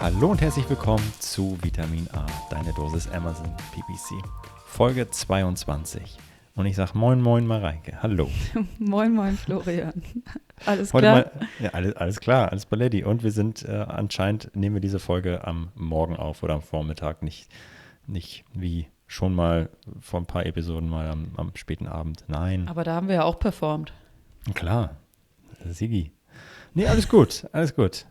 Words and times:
Hallo 0.00 0.30
und 0.30 0.40
herzlich 0.40 0.66
willkommen 0.70 1.04
zu 1.18 1.58
Vitamin 1.60 2.08
A, 2.14 2.24
deine 2.48 2.72
Dosis 2.72 3.06
Amazon 3.10 3.54
PPC. 3.70 4.24
Folge 4.64 5.10
22. 5.10 6.16
Und 6.54 6.64
ich 6.64 6.74
sage 6.74 6.96
Moin, 6.96 7.20
Moin, 7.20 7.46
Mareike. 7.46 8.02
Hallo. 8.02 8.30
moin, 8.78 9.12
Moin, 9.12 9.36
Florian. 9.36 10.02
Alles 10.64 10.94
Heute 10.94 11.02
klar? 11.02 11.14
Mal, 11.14 11.48
ja, 11.60 11.70
alles, 11.74 11.96
alles 11.96 12.20
klar, 12.20 12.50
alles 12.50 12.64
Paletti. 12.64 13.04
Und 13.04 13.22
wir 13.22 13.30
sind 13.30 13.62
äh, 13.62 13.72
anscheinend, 13.72 14.56
nehmen 14.56 14.76
wir 14.76 14.80
diese 14.80 15.00
Folge 15.00 15.46
am 15.46 15.68
Morgen 15.74 16.16
auf 16.16 16.42
oder 16.42 16.54
am 16.54 16.62
Vormittag, 16.62 17.22
nicht, 17.22 17.50
nicht 18.06 18.46
wie 18.54 18.86
schon 19.06 19.34
mal 19.34 19.68
vor 20.00 20.20
ein 20.20 20.26
paar 20.26 20.46
Episoden 20.46 20.88
mal 20.88 21.10
am, 21.10 21.32
am 21.36 21.52
späten 21.56 21.86
Abend. 21.86 22.24
Nein. 22.26 22.68
Aber 22.68 22.84
da 22.84 22.94
haben 22.94 23.08
wir 23.08 23.16
ja 23.16 23.24
auch 23.24 23.38
performt. 23.38 23.92
Klar. 24.54 24.96
Sigi. 25.66 26.10
Nee, 26.72 26.86
alles 26.86 27.06
gut, 27.06 27.46
alles 27.52 27.74
gut. 27.74 28.06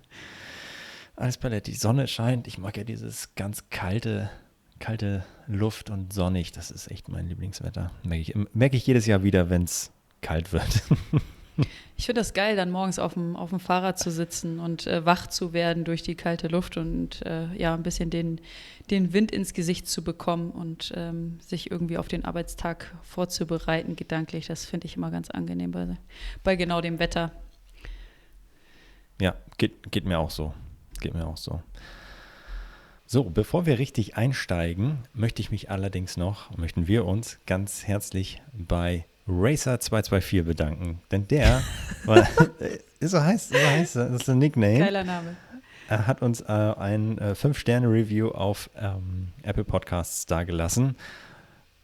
Alles 1.19 1.37
Paletti. 1.37 1.71
Die 1.71 1.77
Sonne 1.77 2.07
scheint. 2.07 2.47
Ich 2.47 2.57
mag 2.57 2.77
ja 2.77 2.85
dieses 2.85 3.35
ganz 3.35 3.69
kalte, 3.69 4.29
kalte 4.79 5.25
Luft 5.47 5.89
und 5.89 6.13
sonnig. 6.13 6.53
Das 6.53 6.71
ist 6.71 6.89
echt 6.89 7.09
mein 7.09 7.27
Lieblingswetter. 7.27 7.91
Merke 8.03 8.21
ich, 8.21 8.35
merke 8.53 8.77
ich 8.77 8.87
jedes 8.87 9.05
Jahr 9.05 9.21
wieder, 9.21 9.49
wenn 9.49 9.63
es 9.63 9.91
kalt 10.21 10.53
wird. 10.53 10.83
Ich 11.97 12.05
finde 12.05 12.21
das 12.21 12.33
geil, 12.33 12.55
dann 12.55 12.71
morgens 12.71 12.99
auf 12.99 13.15
dem, 13.15 13.35
auf 13.35 13.49
dem 13.49 13.59
Fahrrad 13.59 13.99
zu 13.99 14.11
sitzen 14.11 14.61
und 14.61 14.87
äh, 14.87 15.05
wach 15.05 15.27
zu 15.27 15.51
werden 15.51 15.83
durch 15.83 16.01
die 16.01 16.15
kalte 16.15 16.47
Luft 16.47 16.77
und 16.77 17.21
äh, 17.25 17.53
ja, 17.57 17.73
ein 17.73 17.83
bisschen 17.83 18.09
den, 18.09 18.39
den 18.89 19.11
Wind 19.11 19.33
ins 19.33 19.53
Gesicht 19.53 19.85
zu 19.85 20.01
bekommen 20.01 20.51
und 20.51 20.93
ähm, 20.95 21.37
sich 21.41 21.69
irgendwie 21.69 21.97
auf 21.97 22.07
den 22.07 22.23
Arbeitstag 22.23 22.95
vorzubereiten, 23.03 23.97
gedanklich. 23.97 24.47
Das 24.47 24.63
finde 24.63 24.87
ich 24.87 24.95
immer 24.95 25.11
ganz 25.11 25.29
angenehm 25.29 25.71
bei, 25.71 25.97
bei 26.45 26.55
genau 26.55 26.79
dem 26.79 26.97
Wetter. 26.97 27.33
Ja, 29.19 29.35
geht, 29.57 29.91
geht 29.91 30.05
mir 30.05 30.17
auch 30.17 30.31
so. 30.31 30.53
Geht 30.99 31.13
mir 31.13 31.27
auch 31.27 31.37
so. 31.37 31.61
So, 33.05 33.23
bevor 33.23 33.65
wir 33.65 33.79
richtig 33.79 34.17
einsteigen, 34.17 34.99
möchte 35.13 35.41
ich 35.41 35.49
mich 35.49 35.71
allerdings 35.71 36.15
noch, 36.15 36.55
möchten 36.57 36.87
wir 36.87 37.05
uns 37.05 37.39
ganz 37.47 37.87
herzlich 37.87 38.41
bei 38.53 39.05
Racer224 39.27 40.43
bedanken. 40.43 41.01
Denn 41.11 41.27
der, 41.27 41.63
war, 42.05 42.27
so 43.01 43.21
heißt, 43.21 43.49
so 43.49 43.57
heißt 43.57 43.95
das 43.95 44.11
ist 44.11 44.29
ein 44.29 44.37
Nickname. 44.37 44.79
Geiler 44.79 45.03
Name. 45.03 45.35
Er 45.87 46.05
hat 46.05 46.21
uns 46.21 46.41
äh, 46.41 46.45
ein 46.45 47.17
äh, 47.17 47.31
5-Sterne-Review 47.31 48.29
auf 48.29 48.69
ähm, 48.75 49.29
Apple 49.41 49.63
Podcasts 49.63 50.27
dargelassen. 50.27 50.95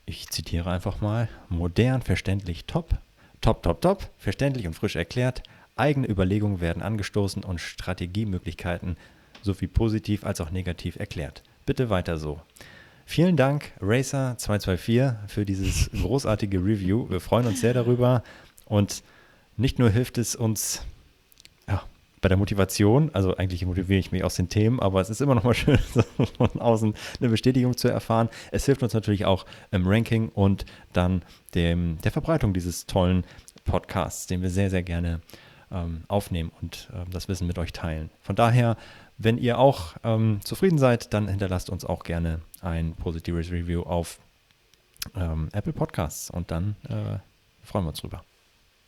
Ich 0.06 0.30
zitiere 0.30 0.70
einfach 0.70 1.02
mal. 1.02 1.28
Modern, 1.50 2.04
verständlich, 2.04 2.66
top. 2.66 3.00
Top, 3.42 3.64
top, 3.64 3.82
top. 3.82 4.10
Verständlich 4.20 4.68
und 4.68 4.76
frisch 4.76 4.96
erklärt. 4.96 5.42
Eigene 5.76 6.08
Überlegungen 6.10 6.62
werden 6.62 6.82
angestoßen 6.82 7.44
und 7.44 7.60
Strategiemöglichkeiten 7.60 8.98
sowie 9.42 9.68
positiv 9.68 10.24
als 10.24 10.40
auch 10.40 10.50
negativ 10.50 10.96
erklärt. 10.96 11.44
Bitte 11.66 11.90
weiter 11.90 12.18
so. 12.18 12.42
Vielen 13.06 13.36
Dank, 13.38 13.72
Racer224, 13.82 15.28
für 15.28 15.46
dieses 15.46 15.92
großartige 16.02 16.60
Review. 16.60 17.10
Wir 17.10 17.20
freuen 17.20 17.46
uns 17.46 17.62
sehr 17.62 17.74
darüber. 17.74 18.24
Und 18.66 19.04
nicht 19.58 19.78
nur 19.78 19.90
hilft 19.90 20.18
es 20.18 20.36
uns 20.36 20.82
ja, 21.68 21.84
bei 22.22 22.30
der 22.30 22.38
Motivation, 22.38 23.12
also 23.14 23.36
eigentlich 23.36 23.66
motiviere 23.66 24.00
ich 24.00 24.12
mich 24.12 24.24
aus 24.24 24.36
den 24.36 24.50
Themen, 24.50 24.80
aber 24.80 25.02
es 25.02 25.10
ist 25.10 25.22
immer 25.22 25.36
noch 25.36 25.44
mal 25.44 25.54
schön, 25.56 25.78
von 26.38 26.60
außen 26.60 26.96
eine 27.20 27.30
Bestätigung 27.30 27.78
zu 27.78 27.90
erfahren. 27.90 28.30
Es 28.52 28.66
hilft 28.66 28.82
uns 28.82 28.94
natürlich 28.94 29.26
auch 29.26 29.46
im 29.72 29.88
Ranking 29.88 30.30
und 30.30 30.66
dann 30.94 31.22
dem, 31.54 32.00
der 32.04 32.12
Verbreitung 32.12 32.54
dieses 32.54 32.86
tollen 32.88 33.24
Podcasts, 33.66 34.26
den 34.26 34.42
wir 34.42 34.50
sehr, 34.50 34.70
sehr 34.70 34.84
gerne 34.84 35.22
ähm, 35.72 36.04
aufnehmen 36.08 36.52
und 36.62 36.90
ähm, 36.94 37.12
das 37.12 37.28
Wissen 37.28 37.48
mit 37.48 37.58
euch 37.58 37.74
teilen. 37.74 38.10
Von 38.22 38.36
daher 38.36 38.78
wenn 39.18 39.38
ihr 39.38 39.60
auch 39.60 39.96
ähm, 40.04 40.40
zufrieden 40.44 40.78
seid, 40.78 41.14
dann 41.14 41.28
hinterlasst 41.28 41.70
uns 41.70 41.86
auch 41.86 42.04
gerne 42.04 42.42
ein 42.62 42.96
positives 42.96 43.52
Review 43.52 43.84
auf 43.84 44.20
ähm, 45.16 45.50
Apple 45.54 45.74
Podcasts 45.74 46.30
und 46.30 46.52
dann 46.52 46.76
äh, 46.90 47.20
freuen 47.64 47.86
wir 47.86 47.90
uns 47.90 48.02
drüber. 48.02 48.24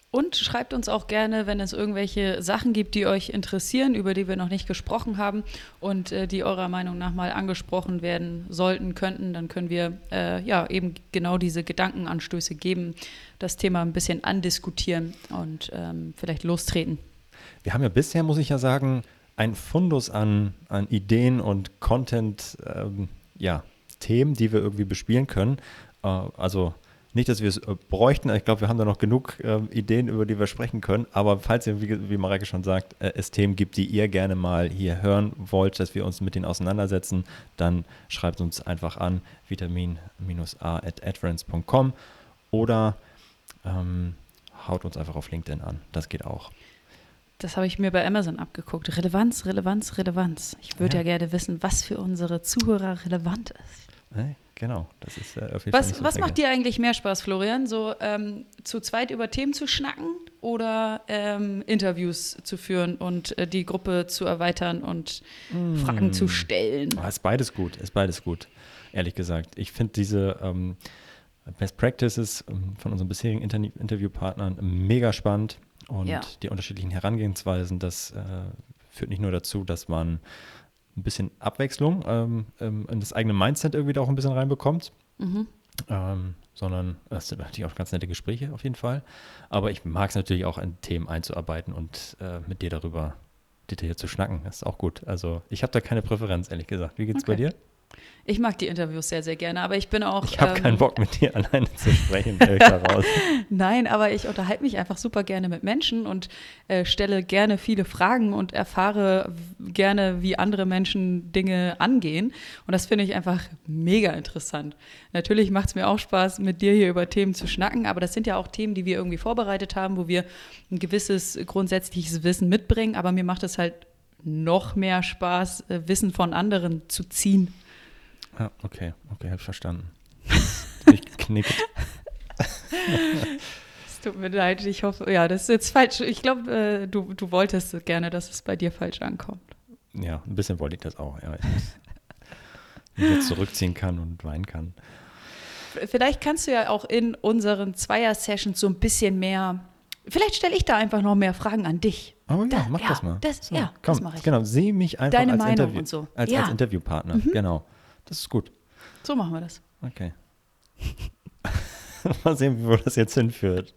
Und 0.10 0.38
schreibt 0.38 0.74
uns 0.74 0.88
auch 0.88 1.08
gerne, 1.08 1.48
wenn 1.48 1.60
es 1.60 1.74
irgendwelche 1.74 2.42
Sachen 2.42 2.72
gibt, 2.72 2.96
die 2.96 3.06
euch 3.06 3.30
interessieren, 3.30 3.94
über 3.94 4.14
die 4.14 4.28
wir 4.28 4.38
noch 4.38 4.48
nicht 4.48 4.66
gesprochen 4.66 5.18
haben 5.18 5.44
und 5.82 6.14
äh, 6.14 6.28
die 6.28 6.46
eurer 6.46 6.70
Meinung 6.70 6.98
nach 6.98 7.14
mal 7.14 7.32
angesprochen 7.32 8.02
werden 8.02 8.46
sollten, 8.50 8.96
könnten, 8.96 9.34
dann 9.34 9.50
können 9.50 9.70
wir 9.70 9.98
äh, 10.12 10.42
ja 10.44 10.66
eben 10.70 10.96
genau 11.12 11.38
diese 11.38 11.64
Gedankenanstöße 11.64 12.56
geben, 12.56 12.96
das 13.38 13.58
Thema 13.58 13.82
ein 13.82 13.92
bisschen 13.92 14.24
andiskutieren 14.24 15.14
und 15.30 15.72
ähm, 15.74 16.14
vielleicht 16.16 16.46
lostreten. 16.46 17.00
Wir 17.64 17.74
haben 17.74 17.84
ja 17.84 17.90
bisher, 17.90 18.24
muss 18.24 18.38
ich 18.38 18.50
ja 18.50 18.60
sagen, 18.60 19.04
ein 19.36 19.56
Fundus 19.56 20.10
an, 20.10 20.54
an 20.70 20.88
Ideen 20.88 21.42
und 21.42 21.82
Content, 21.82 22.58
ähm, 22.66 23.10
ja, 23.38 23.64
Themen, 24.00 24.36
die 24.36 24.54
wir 24.54 24.62
irgendwie 24.62 24.86
bespielen 24.86 25.28
können. 25.28 25.58
Äh, 26.02 26.08
also 26.08 26.74
nicht, 27.18 27.28
dass 27.28 27.42
wir 27.42 27.50
es 27.50 27.58
äh, 27.58 27.76
bräuchten, 27.90 28.30
ich 28.30 28.46
glaube, 28.46 28.62
wir 28.62 28.70
haben 28.70 28.78
da 28.78 28.86
noch 28.86 29.00
genug 29.00 29.38
äh, 29.44 29.58
Ideen, 29.72 30.08
über 30.08 30.26
die 30.26 30.40
wir 30.40 30.48
sprechen 30.48 30.80
können. 30.80 31.06
Aber 31.12 31.40
falls 31.40 31.68
ihr, 31.68 31.82
wie, 31.82 32.10
wie 32.10 32.18
Mareike 32.18 32.46
schon 32.46 32.64
sagt, 32.64 32.96
äh, 33.00 33.12
es 33.16 33.32
Themen 33.32 33.58
gibt, 33.58 33.76
die 33.76 33.86
ihr 33.86 34.08
gerne 34.08 34.36
mal 34.36 34.70
hier 34.70 35.02
hören 35.02 35.34
wollt, 35.38 35.78
dass 35.80 35.96
wir 35.96 36.06
uns 36.06 36.22
mit 36.22 36.36
denen 36.36 36.46
auseinandersetzen, 36.46 37.26
dann 37.58 37.84
schreibt 38.08 38.40
uns 38.40 38.62
einfach 38.62 38.96
an 38.98 39.22
vitamin-a.adference.com 39.50 41.94
oder 42.52 42.96
ähm, 43.66 44.14
haut 44.68 44.86
uns 44.86 44.96
einfach 44.96 45.16
auf 45.16 45.32
LinkedIn 45.32 45.62
an. 45.62 45.82
Das 45.92 46.08
geht 46.08 46.24
auch. 46.26 46.52
Das 47.40 47.56
habe 47.56 47.68
ich 47.68 47.78
mir 47.78 47.92
bei 47.92 48.06
Amazon 48.06 48.40
abgeguckt. 48.40 48.98
Relevanz, 48.98 49.46
Relevanz, 49.46 49.98
Relevanz. 49.98 50.58
Ich 50.62 50.80
würde 50.80 50.98
ja. 50.98 51.04
ja. 51.04 51.18
gerne 51.18 51.32
wissen, 51.32 51.62
was 51.62 51.84
für 51.84 51.98
unsere 51.98 52.42
Zuhörer 52.42 53.06
relevant 53.06 53.52
ist. 53.52 53.97
Genau, 54.60 54.88
das 55.02 55.18
ist 55.18 55.38
äh, 55.38 55.42
auf 55.54 55.66
jeden 55.66 55.74
was, 55.78 55.92
Fall. 55.92 56.00
So 56.00 56.04
was 56.04 56.18
macht 56.18 56.38
dir 56.38 56.50
eigentlich 56.50 56.80
mehr 56.80 56.96
Spaß, 56.96 57.22
Florian? 57.22 57.68
So 57.68 57.94
ähm, 58.00 58.46
zu 58.64 58.80
zweit 58.80 59.12
über 59.12 59.30
Themen 59.30 59.54
zu 59.54 59.68
schnacken 59.68 60.16
oder 60.42 61.02
ähm, 61.08 61.64
Interviews 61.68 62.38
zu 62.42 62.58
führen 62.58 62.96
und 62.96 63.38
äh, 63.38 63.48
die 63.48 63.66
Gruppe 63.66 64.08
zu 64.08 64.26
erweitern 64.26 64.82
und 64.82 65.22
mm. 65.52 65.76
Fragen 65.76 66.12
zu 66.12 66.28
stellen? 66.28 66.90
Oh, 67.00 67.08
ist 67.08 67.20
beides 67.20 67.54
gut, 67.54 67.76
ist 67.78 67.94
beides 67.94 68.24
gut, 68.24 68.48
ehrlich 68.94 69.14
gesagt. 69.14 69.60
Ich 69.60 69.72
finde 69.72 69.94
diese 69.94 70.40
ähm, 70.42 70.76
Best 71.60 71.78
Practices 71.78 72.44
ähm, 72.50 72.76
von 72.78 72.92
unseren 72.92 73.08
bisherigen 73.08 73.44
Inter 73.44 73.58
Interviewpartnern 73.58 74.58
mega 74.62 75.14
spannend 75.14 75.60
und 75.88 76.08
ja. 76.08 76.22
die 76.42 76.50
unterschiedlichen 76.50 76.90
Herangehensweisen, 76.90 77.78
das 77.78 78.12
äh, 78.12 78.16
führt 78.90 79.12
nicht 79.12 79.22
nur 79.22 79.32
dazu, 79.32 79.64
dass 79.64 79.88
man 79.88 80.20
ein 80.98 81.04
bisschen 81.04 81.32
Abwechslung 81.40 82.04
ähm, 82.08 82.46
ähm, 82.60 82.88
in 82.92 83.00
das 83.00 83.14
eigene 83.14 83.34
Mindset 83.34 83.76
irgendwie 83.76 83.94
da 83.94 84.02
auch 84.02 84.10
ein 84.10 84.16
bisschen 84.16 84.34
reinbekommt, 84.34 84.92
mhm. 85.20 85.48
ähm, 85.88 86.36
sondern 86.54 86.98
es 87.10 87.30
sind 87.30 87.40
natürlich 87.40 87.70
auch 87.70 87.76
ganz 87.76 87.92
nette 87.92 88.08
Gespräche 88.08 88.52
auf 88.54 88.64
jeden 88.64 88.76
Fall. 88.76 89.04
Aber 89.50 89.72
ich 89.72 89.86
mag 89.86 90.10
es 90.10 90.16
natürlich 90.16 90.46
auch 90.46 90.58
in 90.58 90.80
Themen 90.82 91.08
einzuarbeiten 91.08 91.74
und 91.74 92.18
äh, 92.20 92.40
mit 92.48 92.62
dir 92.62 92.70
darüber 92.70 93.16
detailliert 93.70 94.00
zu 94.00 94.08
schnacken. 94.08 94.42
Das 94.44 94.58
ist 94.58 94.64
auch 94.64 94.78
gut. 94.78 95.06
Also 95.08 95.42
ich 95.50 95.64
habe 95.64 95.72
da 95.72 95.82
keine 95.82 96.02
Präferenz, 96.02 96.50
ehrlich 96.50 96.68
gesagt. 96.68 96.98
Wie 96.98 97.06
geht's 97.06 97.24
okay. 97.24 97.32
bei 97.32 97.36
dir? 97.36 97.54
Ich 98.30 98.40
mag 98.40 98.58
die 98.58 98.68
Interviews 98.68 99.08
sehr, 99.08 99.24
sehr 99.24 99.38
gerne, 99.38 99.62
aber 99.62 99.78
ich 99.78 99.88
bin 99.88 100.04
auch. 100.04 100.26
Ich 100.26 100.38
habe 100.42 100.58
ähm, 100.58 100.64
keinen 100.64 100.78
Bock 100.78 101.00
mit 101.00 101.22
dir 101.22 101.34
alleine 101.34 101.74
zu 101.76 101.94
sprechen, 101.94 102.38
höre 102.38 102.56
ich 102.56 102.60
daraus. 102.60 103.06
Nein, 103.50 103.88
aber 103.88 104.12
ich 104.12 104.28
unterhalte 104.28 104.64
mich 104.64 104.78
einfach 104.78 104.98
super 104.98 105.24
gerne 105.24 105.48
mit 105.48 105.64
Menschen 105.64 106.06
und 106.06 106.28
äh, 106.68 106.84
stelle 106.84 107.24
gerne 107.24 107.58
viele 107.58 107.86
Fragen 107.86 108.34
und 108.34 108.52
erfahre 108.52 109.34
gerne, 109.60 110.22
wie 110.22 110.38
andere 110.38 110.66
Menschen 110.66 111.32
Dinge 111.32 111.78
angehen. 111.80 112.34
Und 112.66 112.74
das 112.74 112.86
finde 112.86 113.06
ich 113.06 113.16
einfach 113.16 113.42
mega 113.66 114.12
interessant. 114.12 114.76
Natürlich 115.14 115.50
macht 115.50 115.70
es 115.70 115.76
mir 115.76 115.88
auch 115.88 116.00
Spaß, 116.00 116.40
mit 116.40 116.62
dir 116.62 116.74
hier 116.74 116.90
über 116.90 117.10
Themen 117.10 117.34
zu 117.34 117.48
schnacken, 117.48 117.86
aber 117.86 118.02
das 118.02 118.14
sind 118.14 118.28
ja 118.28 118.36
auch 118.36 118.50
Themen, 118.50 118.74
die 118.74 118.84
wir 118.84 118.98
irgendwie 118.98 119.18
vorbereitet 119.18 119.78
haben, 119.78 119.96
wo 119.96 120.10
wir 120.10 120.26
ein 120.70 120.80
gewisses 120.80 121.40
grundsätzliches 121.46 122.24
Wissen 122.24 122.50
mitbringen. 122.50 122.96
Aber 122.96 123.14
mir 123.14 123.24
macht 123.24 123.44
es 123.44 123.58
halt 123.58 123.74
noch 124.26 124.76
mehr 124.76 125.02
Spaß, 125.02 125.70
äh, 125.70 125.80
Wissen 125.86 126.12
von 126.12 126.34
anderen 126.34 126.82
zu 126.90 127.06
ziehen. 127.06 127.54
Ja, 128.40 128.52
okay, 128.64 128.94
okay, 129.12 129.32
hab 129.32 129.42
verstanden. 129.42 129.90
ich 130.92 131.02
knickt. 131.18 131.54
es 133.88 134.00
tut 134.02 134.18
mir 134.18 134.30
leid, 134.30 134.66
ich 134.66 134.84
hoffe, 134.84 135.12
ja, 135.12 135.28
das 135.28 135.44
ist 135.44 135.50
jetzt 135.50 135.72
falsch. 135.72 136.02
Ich 136.02 136.22
glaube, 136.22 136.52
äh, 136.84 136.88
du, 136.88 137.14
du 137.14 137.32
wolltest 137.32 137.86
gerne, 137.86 138.10
dass 138.10 138.30
es 138.30 138.42
bei 138.42 138.56
dir 138.56 138.72
falsch 138.72 139.02
ankommt. 139.02 139.42
Ja, 139.94 140.22
ein 140.28 140.36
bisschen 140.36 140.60
wollte 140.60 140.76
ich 140.76 140.82
das 140.82 140.98
auch. 140.98 141.20
Ja, 141.22 141.36
ich 142.96 143.04
jetzt 143.04 143.28
zurückziehen 143.28 143.74
kann 143.74 144.00
und 144.00 144.24
weinen 144.24 144.46
kann. 144.46 144.74
Vielleicht 145.86 146.22
kannst 146.22 146.48
du 146.48 146.52
ja 146.52 146.70
auch 146.70 146.86
in 146.86 147.14
unseren 147.16 147.76
Zweier-Sessions 147.76 148.60
so 148.60 148.68
ein 148.68 148.76
bisschen 148.76 149.20
mehr. 149.20 149.60
Vielleicht 150.08 150.36
stelle 150.36 150.56
ich 150.56 150.66
da 150.66 150.76
einfach 150.78 151.02
noch 151.02 151.16
mehr 151.16 151.34
Fragen 151.34 151.66
an 151.66 151.80
dich. 151.80 152.16
Oh 152.30 152.42
ja, 152.44 152.48
Da- 152.48 152.66
mach 152.70 152.80
ja, 152.80 152.88
das 152.90 153.04
mal. 153.04 153.18
das- 153.22 153.48
so, 153.48 153.56
ja, 153.56 153.72
komm, 153.84 153.96
das 153.96 154.02
mache 154.02 154.18
ich. 154.18 154.24
Genau, 154.24 154.44
sehe 154.44 154.74
mich 154.74 155.00
einfach 155.00 155.18
Deine 155.20 155.34
als, 155.34 155.40
Meinung 155.40 155.52
Interview, 155.54 155.80
und 155.80 155.88
so. 155.88 156.08
als, 156.16 156.32
Ja. 156.32 156.38
Mhm. 156.40 156.44
als 156.44 156.52
Interviewpartner. 156.52 157.20
Genau. 157.32 157.66
Das 158.08 158.20
ist 158.20 158.30
gut. 158.30 158.52
So 159.04 159.16
machen 159.16 159.34
wir 159.34 159.42
das. 159.42 159.62
Okay. 159.82 160.14
Mal 162.24 162.38
sehen, 162.38 162.66
wo 162.66 162.76
das 162.76 162.96
jetzt 162.96 163.14
hinführt. 163.14 163.74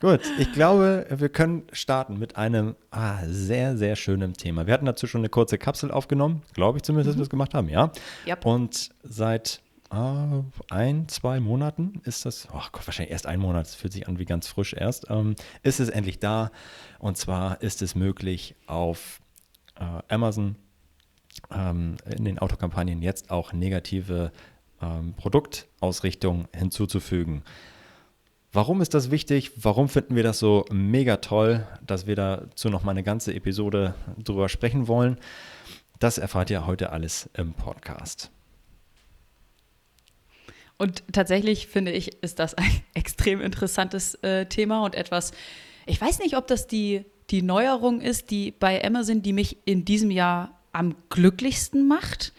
Gut, 0.00 0.20
ich 0.38 0.52
glaube, 0.52 1.06
wir 1.10 1.28
können 1.28 1.64
starten 1.72 2.18
mit 2.18 2.36
einem 2.36 2.76
ah, 2.90 3.18
sehr, 3.26 3.76
sehr 3.76 3.96
schönen 3.96 4.34
Thema. 4.34 4.66
Wir 4.66 4.74
hatten 4.74 4.86
dazu 4.86 5.06
schon 5.06 5.22
eine 5.22 5.28
kurze 5.28 5.58
Kapsel 5.58 5.90
aufgenommen, 5.90 6.42
glaube 6.54 6.78
ich 6.78 6.84
zumindest, 6.84 7.10
dass 7.10 7.16
wir 7.16 7.24
es 7.24 7.30
gemacht 7.30 7.52
haben, 7.52 7.68
ja. 7.68 7.90
Yep. 8.26 8.46
Und 8.46 8.90
seit 9.02 9.60
ah, 9.90 10.44
ein, 10.70 11.08
zwei 11.08 11.40
Monaten 11.40 12.00
ist 12.04 12.24
das, 12.24 12.46
oh 12.52 12.62
Gott, 12.70 12.86
wahrscheinlich 12.86 13.10
erst 13.10 13.26
ein 13.26 13.40
Monat, 13.40 13.66
es 13.66 13.74
fühlt 13.74 13.92
sich 13.92 14.06
an 14.06 14.20
wie 14.20 14.24
ganz 14.24 14.46
frisch 14.46 14.72
erst, 14.72 15.10
ähm, 15.10 15.34
ist 15.64 15.80
es 15.80 15.88
endlich 15.88 16.20
da. 16.20 16.52
Und 17.00 17.18
zwar 17.18 17.60
ist 17.60 17.82
es 17.82 17.96
möglich 17.96 18.54
auf 18.68 19.20
äh, 19.80 20.14
Amazon 20.14 20.54
ähm, 21.54 21.96
in 22.16 22.24
den 22.24 22.38
Autokampagnen 22.38 23.02
jetzt 23.02 23.30
auch 23.30 23.52
negative 23.52 24.32
ähm, 24.82 25.14
Produktausrichtungen 25.14 26.48
hinzuzufügen. 26.54 27.42
Warum 28.52 28.80
ist 28.80 28.94
das 28.94 29.10
wichtig? 29.10 29.52
Warum 29.56 29.88
finden 29.88 30.16
wir 30.16 30.22
das 30.22 30.38
so 30.38 30.64
mega 30.70 31.18
toll, 31.18 31.66
dass 31.86 32.06
wir 32.06 32.16
dazu 32.16 32.70
noch 32.70 32.82
mal 32.82 32.92
eine 32.92 33.02
ganze 33.02 33.34
Episode 33.34 33.94
drüber 34.16 34.48
sprechen 34.48 34.88
wollen? 34.88 35.18
Das 35.98 36.16
erfahrt 36.16 36.50
ihr 36.50 36.66
heute 36.66 36.90
alles 36.90 37.28
im 37.34 37.52
Podcast. 37.52 38.30
Und 40.78 41.02
tatsächlich 41.12 41.66
finde 41.66 41.92
ich, 41.92 42.22
ist 42.22 42.38
das 42.38 42.54
ein 42.54 42.70
extrem 42.94 43.40
interessantes 43.40 44.14
äh, 44.22 44.46
Thema 44.46 44.84
und 44.84 44.94
etwas, 44.94 45.32
ich 45.86 46.00
weiß 46.00 46.20
nicht, 46.20 46.36
ob 46.36 46.46
das 46.46 46.66
die, 46.66 47.04
die 47.30 47.42
Neuerung 47.42 48.00
ist, 48.00 48.30
die 48.30 48.52
bei 48.52 48.82
Amazon, 48.84 49.22
die 49.22 49.32
mich 49.32 49.58
in 49.66 49.84
diesem 49.84 50.10
Jahr 50.10 50.57
am 50.78 50.94
glücklichsten 51.10 51.86
macht. 51.88 52.32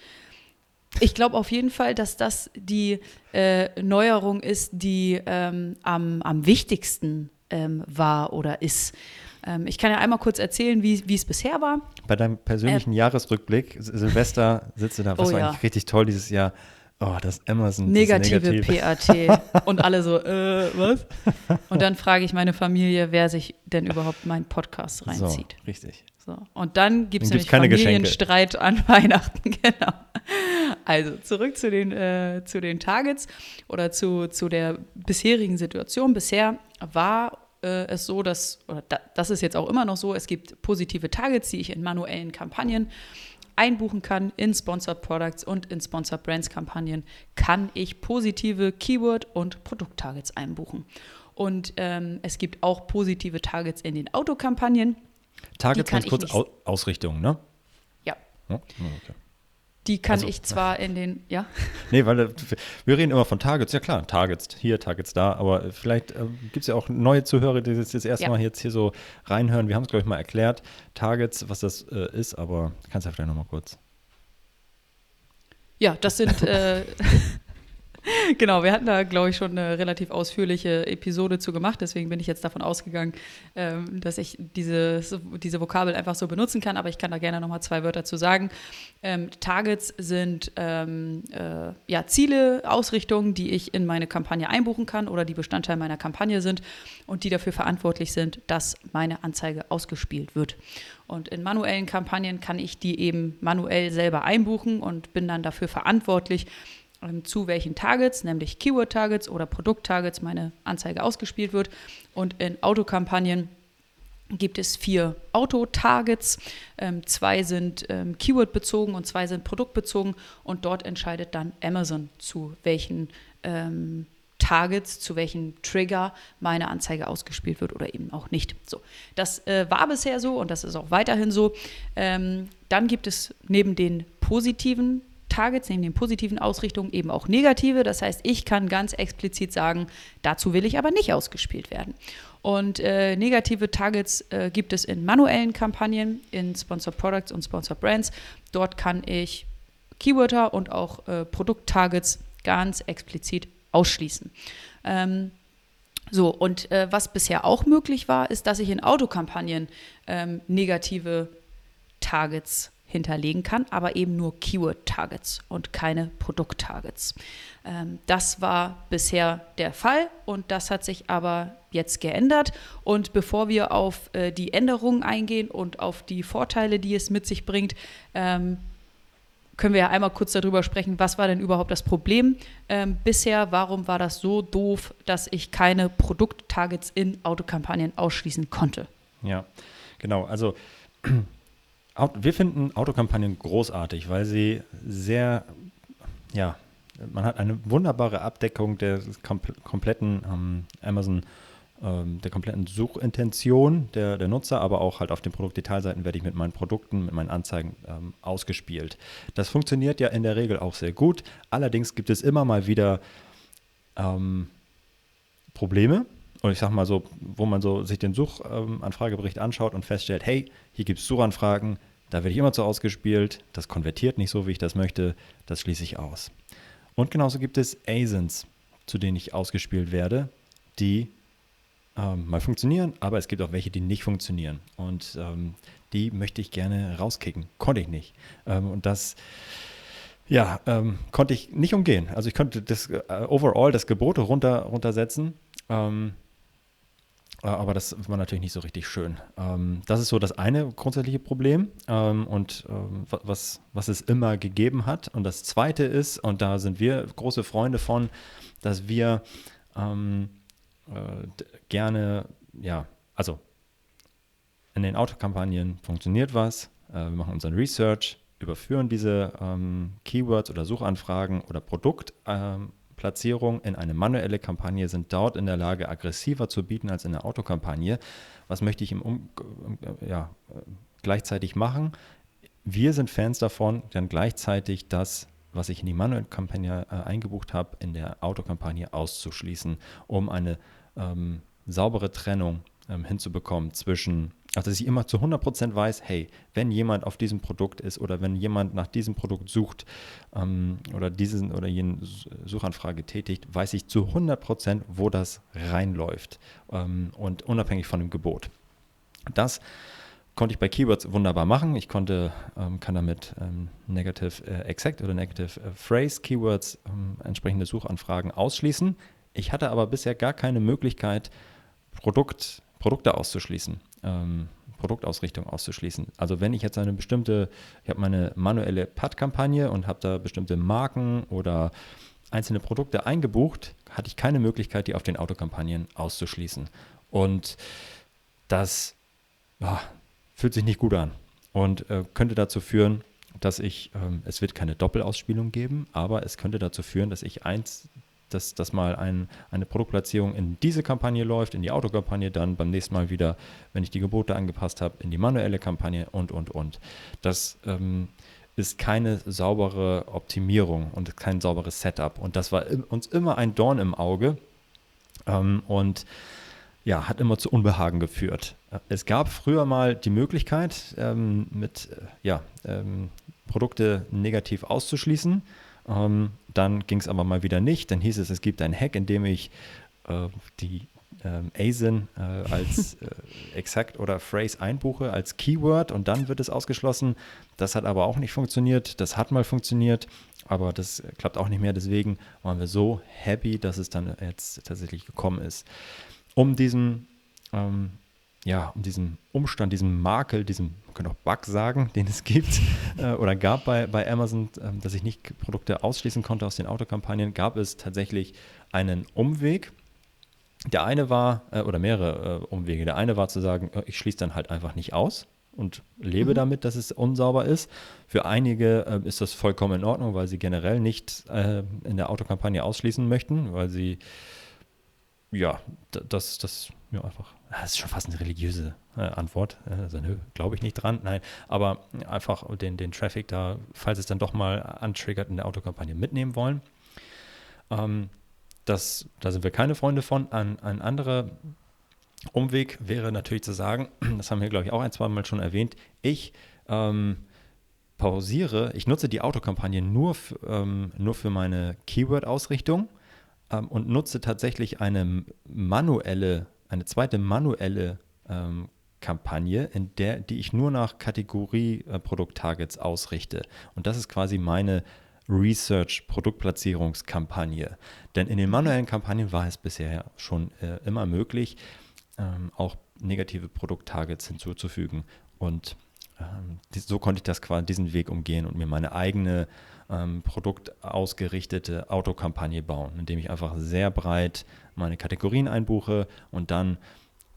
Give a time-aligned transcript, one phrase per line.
[0.99, 2.99] Ich glaube auf jeden Fall, dass das die
[3.33, 8.95] äh, Neuerung ist, die ähm, am, am wichtigsten ähm, war oder ist.
[9.45, 11.81] Ähm, ich kann ja einmal kurz erzählen, wie es bisher war.
[12.07, 15.47] Bei deinem persönlichen Jahresrückblick, Sil- Silvester, sitzt du da, was Oh war ja.
[15.49, 16.53] eigentlich richtig toll dieses Jahr?
[16.99, 17.91] Oh, das Amazon.
[17.91, 19.27] Negative das Negative.
[19.37, 19.65] PAT.
[19.65, 21.05] Und alle so, äh, was?
[21.69, 25.55] Und dann frage ich meine Familie, wer sich denn überhaupt meinen Podcast reinzieht.
[25.59, 26.03] So, richtig.
[26.29, 26.37] So.
[26.53, 27.93] Und dann gibt es nämlich keine Geschenke.
[27.93, 29.93] Familienstreit an Weihnachten, genau.
[30.85, 33.27] Also zurück zu den, äh, zu den Targets
[33.67, 36.13] oder zu, zu der bisherigen Situation.
[36.13, 40.13] Bisher war äh, es so, dass, oder da, das ist jetzt auch immer noch so,
[40.13, 42.91] es gibt positive Targets, die ich in manuellen Kampagnen
[43.55, 44.31] einbuchen kann.
[44.37, 47.03] In Sponsored Products und in Sponsored Brands Kampagnen
[47.33, 50.85] kann ich positive Keyword- und Produkttargets einbuchen.
[51.33, 54.95] Und ähm, es gibt auch positive Targets in den Autokampagnen.
[55.57, 57.37] Targets ganz kurz Au Ausrichtung, ne?
[58.05, 58.15] Ja,
[58.49, 59.13] Ja, okay.
[59.87, 61.45] Die kann Also, ich zwar in den, ja,
[61.91, 62.29] Nee, weil äh,
[62.85, 63.73] wir reden immer von Targets.
[63.73, 65.33] Ja klar, Targets hier, Targets da.
[65.33, 68.43] Aber vielleicht äh, gibt es ja auch neue Zuhörer, die das jetzt erstmal Ja.
[68.45, 68.91] jetzt hier so
[69.25, 69.67] reinhören.
[69.67, 70.61] Wir haben es, glaube ich, mal erklärt,
[70.93, 72.35] Targets, was das äh, ist.
[72.35, 73.79] Aber kannst du ja vielleicht nochmal kurz.
[75.79, 76.83] ja, das sind, äh,
[78.37, 81.81] genau, wir hatten da, glaube ich, schon eine relativ ausführliche Episode zu gemacht.
[81.81, 83.13] Deswegen bin ich jetzt davon ausgegangen,
[83.55, 85.01] ähm, dass ich diese,
[85.41, 86.77] diese Vokabel einfach so benutzen kann.
[86.77, 88.49] Aber ich kann da gerne nochmal zwei Wörter zu sagen.
[89.03, 95.07] Ähm, Targets sind ähm, äh, ja, Ziele, Ausrichtungen, die ich in meine Kampagne einbuchen kann
[95.07, 96.61] oder die Bestandteil meiner Kampagne sind
[97.05, 100.55] und die dafür verantwortlich sind, dass meine Anzeige ausgespielt wird.
[101.07, 105.67] Und in manuellen Kampagnen kann ich die eben manuell selber einbuchen und bin dann dafür
[105.67, 106.45] verantwortlich,
[107.23, 111.69] zu welchen Targets, nämlich Keyword-Targets oder Produkt-Targets, meine Anzeige ausgespielt wird.
[112.13, 113.49] Und in Autokampagnen
[114.29, 116.39] gibt es vier Auto-Targets.
[116.77, 120.15] Ähm, zwei sind ähm, Keyword-bezogen und zwei sind produktbezogen.
[120.43, 123.09] Und dort entscheidet dann Amazon, zu welchen
[123.43, 124.05] ähm,
[124.37, 128.55] Targets, zu welchen Trigger meine Anzeige ausgespielt wird oder eben auch nicht.
[128.67, 128.81] So,
[129.15, 131.53] das äh, war bisher so und das ist auch weiterhin so.
[131.95, 137.83] Ähm, dann gibt es neben den positiven Targets, neben den positiven Ausrichtungen eben auch negative.
[137.83, 139.87] Das heißt, ich kann ganz explizit sagen,
[140.21, 141.93] dazu will ich aber nicht ausgespielt werden.
[142.41, 147.79] Und äh, negative Targets äh, gibt es in manuellen Kampagnen, in Sponsored Products und Sponsored
[147.79, 148.11] Brands.
[148.51, 149.45] Dort kann ich
[149.99, 154.31] Keywörter und auch äh, Produkttargets ganz explizit ausschließen.
[154.85, 155.31] Ähm,
[156.11, 159.67] so, und äh, was bisher auch möglich war, ist, dass ich in Autokampagnen
[160.07, 161.27] ähm, negative
[161.99, 167.13] Targets hinterlegen kann, aber eben nur Keyword-Targets und keine Produkt-Targets.
[167.63, 172.51] Ähm, das war bisher der Fall und das hat sich aber jetzt geändert.
[172.83, 177.27] Und bevor wir auf äh, die Änderungen eingehen und auf die Vorteile, die es mit
[177.27, 177.75] sich bringt,
[178.15, 178.57] ähm,
[179.55, 182.37] können wir ja einmal kurz darüber sprechen, was war denn überhaupt das Problem
[182.69, 183.51] ähm, bisher?
[183.51, 188.87] Warum war das so doof, dass ich keine Produkt-Targets in Autokampagnen ausschließen konnte?
[189.21, 189.45] Ja,
[189.99, 190.23] genau.
[190.23, 190.55] Also
[192.19, 195.43] wir finden Autokampagnen großartig, weil sie sehr,
[196.33, 196.55] ja,
[197.11, 201.23] man hat eine wunderbare Abdeckung der kompl kompletten ähm, Amazon,
[201.81, 206.23] ähm, der kompletten Suchintention der, der Nutzer, aber auch halt auf den Produktdetailseiten werde ich
[206.23, 208.97] mit meinen Produkten, mit meinen Anzeigen ähm, ausgespielt.
[209.33, 211.23] Das funktioniert ja in der Regel auch sehr gut.
[211.49, 212.99] Allerdings gibt es immer mal wieder
[213.95, 214.49] ähm,
[215.53, 216.05] Probleme.
[216.41, 220.49] Und ich sag mal so, wo man so sich den Suchanfragebericht anschaut und feststellt, hey,
[220.71, 221.77] hier gibt es Suchanfragen,
[222.09, 225.61] Da werde ich immer zu ausgespielt, das konvertiert nicht so, wie ich das möchte, das
[225.61, 226.31] schließe ich aus.
[226.95, 228.47] Und genauso gibt es ASINs,
[228.85, 230.29] zu denen ich ausgespielt werde,
[230.79, 231.09] die
[231.95, 234.59] ähm, mal funktionieren, aber es gibt auch welche, die nicht funktionieren.
[234.75, 235.55] Und ähm,
[235.93, 237.45] die möchte ich gerne rauskicken.
[237.57, 238.13] Konnte ich nicht.
[238.45, 239.15] Ähm, und das,
[240.27, 242.09] ja, ähm, konnte ich nicht umgehen.
[242.09, 245.33] Also ich konnte das äh, overall das Gebote runter, runtersetzen.
[245.67, 246.28] Ähm, äh,
[247.47, 249.17] aber das war natürlich nicht so richtig schön.
[249.37, 254.37] Ähm, das ist so das eine grundsätzliche Problem ähm, und ähm, was, was es immer
[254.37, 255.07] gegeben hat.
[255.09, 258.09] Und das zweite ist, und da sind wir große Freunde von,
[258.61, 259.23] dass wir
[259.75, 260.29] ähm,
[260.87, 261.27] äh,
[261.69, 263.39] gerne, ja, also
[264.73, 270.65] in den Autokampagnen funktioniert was, äh, wir machen unseren Research, überführen diese ähm, Keywords oder
[270.65, 272.73] Suchanfragen oder Produktplatzierung ähm,
[273.63, 277.25] in eine manuelle Kampagne, sind dort in der Lage, aggressiver zu bieten als in der
[277.25, 277.99] Autokampagne.
[278.47, 279.29] Was möchte ich im um,
[280.05, 280.29] ja,
[281.01, 281.93] gleichzeitig machen?
[282.65, 287.53] Wir sind Fans davon, dann gleichzeitig das was ich in die manuelle Kampagne äh, eingebucht
[287.53, 289.77] habe, in der Autokampagne auszuschließen,
[290.07, 290.59] um eine
[290.95, 296.71] ähm, saubere Trennung ähm, hinzubekommen zwischen, also dass ich immer zu 100% weiß, hey, wenn
[296.71, 299.85] jemand auf diesem Produkt ist oder wenn jemand nach diesem Produkt sucht
[300.35, 302.01] ähm, oder diesen oder jenen
[302.45, 306.39] Suchanfrage tätigt, weiß ich zu 100%, wo das reinläuft
[306.71, 308.49] ähm, und unabhängig von dem Gebot.
[309.33, 309.59] Das
[310.39, 311.75] konnte ich bei Keywords wunderbar machen.
[311.75, 317.17] Ich konnte, ähm, kann damit ähm, Negative äh, Exact oder Negative äh, Phrase Keywords ähm,
[317.23, 318.95] entsprechende Suchanfragen ausschließen.
[319.33, 321.29] Ich hatte aber bisher gar keine Möglichkeit,
[321.91, 326.07] Produkt, Produkte auszuschließen, ähm, Produktausrichtung auszuschließen.
[326.17, 327.49] Also wenn ich jetzt eine bestimmte,
[327.83, 331.71] ich habe meine manuelle Pad-Kampagne und habe da bestimmte Marken oder
[332.31, 336.69] einzelne Produkte eingebucht, hatte ich keine Möglichkeit, die auf den Autokampagnen auszuschließen.
[337.11, 337.57] Und
[338.47, 338.95] das
[339.59, 339.81] ja,
[340.33, 341.11] fühlt sich nicht gut an
[341.53, 343.03] und äh, könnte dazu führen,
[343.39, 347.45] dass ich, ähm, es wird keine Doppelausspielung geben, aber es könnte dazu führen, dass ich
[347.45, 347.89] eins
[348.29, 352.69] dass, dass mal ein, eine Produktplatzierung in diese Kampagne läuft, in die Autokampagne, dann beim
[352.69, 353.37] nächsten Mal wieder,
[353.73, 356.79] wenn ich die Gebote angepasst habe, in die manuelle Kampagne und, und, und.
[357.21, 358.09] Das ähm,
[358.55, 362.19] ist keine saubere Optimierung und kein sauberes Setup.
[362.19, 364.37] Und das war uns immer ein Dorn im Auge
[365.25, 366.05] ähm, und
[366.85, 368.55] ja, hat immer zu Unbehagen geführt.
[368.87, 373.09] Es gab früher mal die Möglichkeit, ähm, mit äh, ja, ähm,
[373.47, 375.41] Produkte negativ auszuschließen.
[375.89, 377.91] Ähm, dann ging es aber mal wieder nicht.
[377.91, 379.51] Dann hieß es, es gibt einen Hack, in dem ich
[380.07, 380.27] äh,
[380.59, 380.87] die
[381.23, 383.07] ähm, ASIN äh, als äh,
[383.55, 387.15] Exact oder Phrase einbuche, als Keyword und dann wird es ausgeschlossen.
[387.57, 389.01] Das hat aber auch nicht funktioniert.
[389.01, 390.07] Das hat mal funktioniert,
[390.45, 391.73] aber das klappt auch nicht mehr.
[391.73, 395.67] Deswegen waren wir so happy, dass es dann jetzt tatsächlich gekommen ist.
[396.35, 397.07] Um diesen
[397.51, 397.91] ähm,
[398.49, 402.59] ja, um diesen Umstand, diesen Makel, diesen, man könnte auch Bug sagen, den es gibt
[402.97, 406.65] äh, oder gab bei, bei Amazon, äh, dass ich nicht Produkte ausschließen konnte aus den
[406.65, 408.33] Autokampagnen, gab es tatsächlich
[408.71, 409.71] einen Umweg.
[410.73, 412.85] Der eine war, äh, oder mehrere äh, Umwege.
[412.85, 416.31] Der eine war zu sagen, äh, ich schließe dann halt einfach nicht aus und lebe
[416.31, 416.35] mhm.
[416.35, 417.69] damit, dass es unsauber ist.
[418.07, 421.25] Für einige äh, ist das vollkommen in Ordnung, weil sie generell nicht
[421.83, 423.99] in der Autokampagne ausschließen möchten, weil sie
[425.31, 425.59] ja,
[425.91, 429.57] das, das ja, einfach, das ist schon fast eine religiöse äh, Antwort.
[429.69, 429.99] Also,
[430.33, 430.99] glaube ich nicht dran.
[431.03, 435.45] Nein, aber einfach den, den Traffic da, falls es dann doch mal antriggert, in der
[435.45, 436.61] Autokampagne mitnehmen wollen.
[437.69, 438.09] Ähm,
[438.65, 440.31] das, da sind wir keine Freunde von.
[440.31, 441.29] Ein, ein anderer
[442.33, 445.39] Umweg wäre natürlich zu sagen, das haben wir, glaube ich, auch ein, zwei Mal schon
[445.39, 446.33] erwähnt, ich
[446.67, 447.17] ähm,
[447.97, 450.15] pausiere, ich nutze die Autokampagne nur,
[450.47, 452.89] ähm, nur für meine Keyword-Ausrichtung
[453.51, 457.99] ähm, und nutze tatsächlich eine manuelle, eine zweite manuelle
[458.29, 458.69] ähm,
[459.01, 463.41] Kampagne, in der, die ich nur nach Kategorie äh, Produkt-Targets ausrichte.
[463.75, 464.83] Und das ist quasi meine
[465.27, 467.77] Research-Produktplatzierungskampagne.
[468.15, 471.55] Denn in den manuellen Kampagnen war es bisher schon äh, immer möglich,
[472.17, 475.05] ähm, auch negative Produkt-Targets hinzuzufügen.
[475.37, 475.77] Und
[476.19, 479.47] ähm, so konnte ich das quasi diesen Weg umgehen und mir meine eigene
[479.89, 486.77] ähm, produktausgerichtete Autokampagne bauen, indem ich einfach sehr breit meine Kategorien einbuche und dann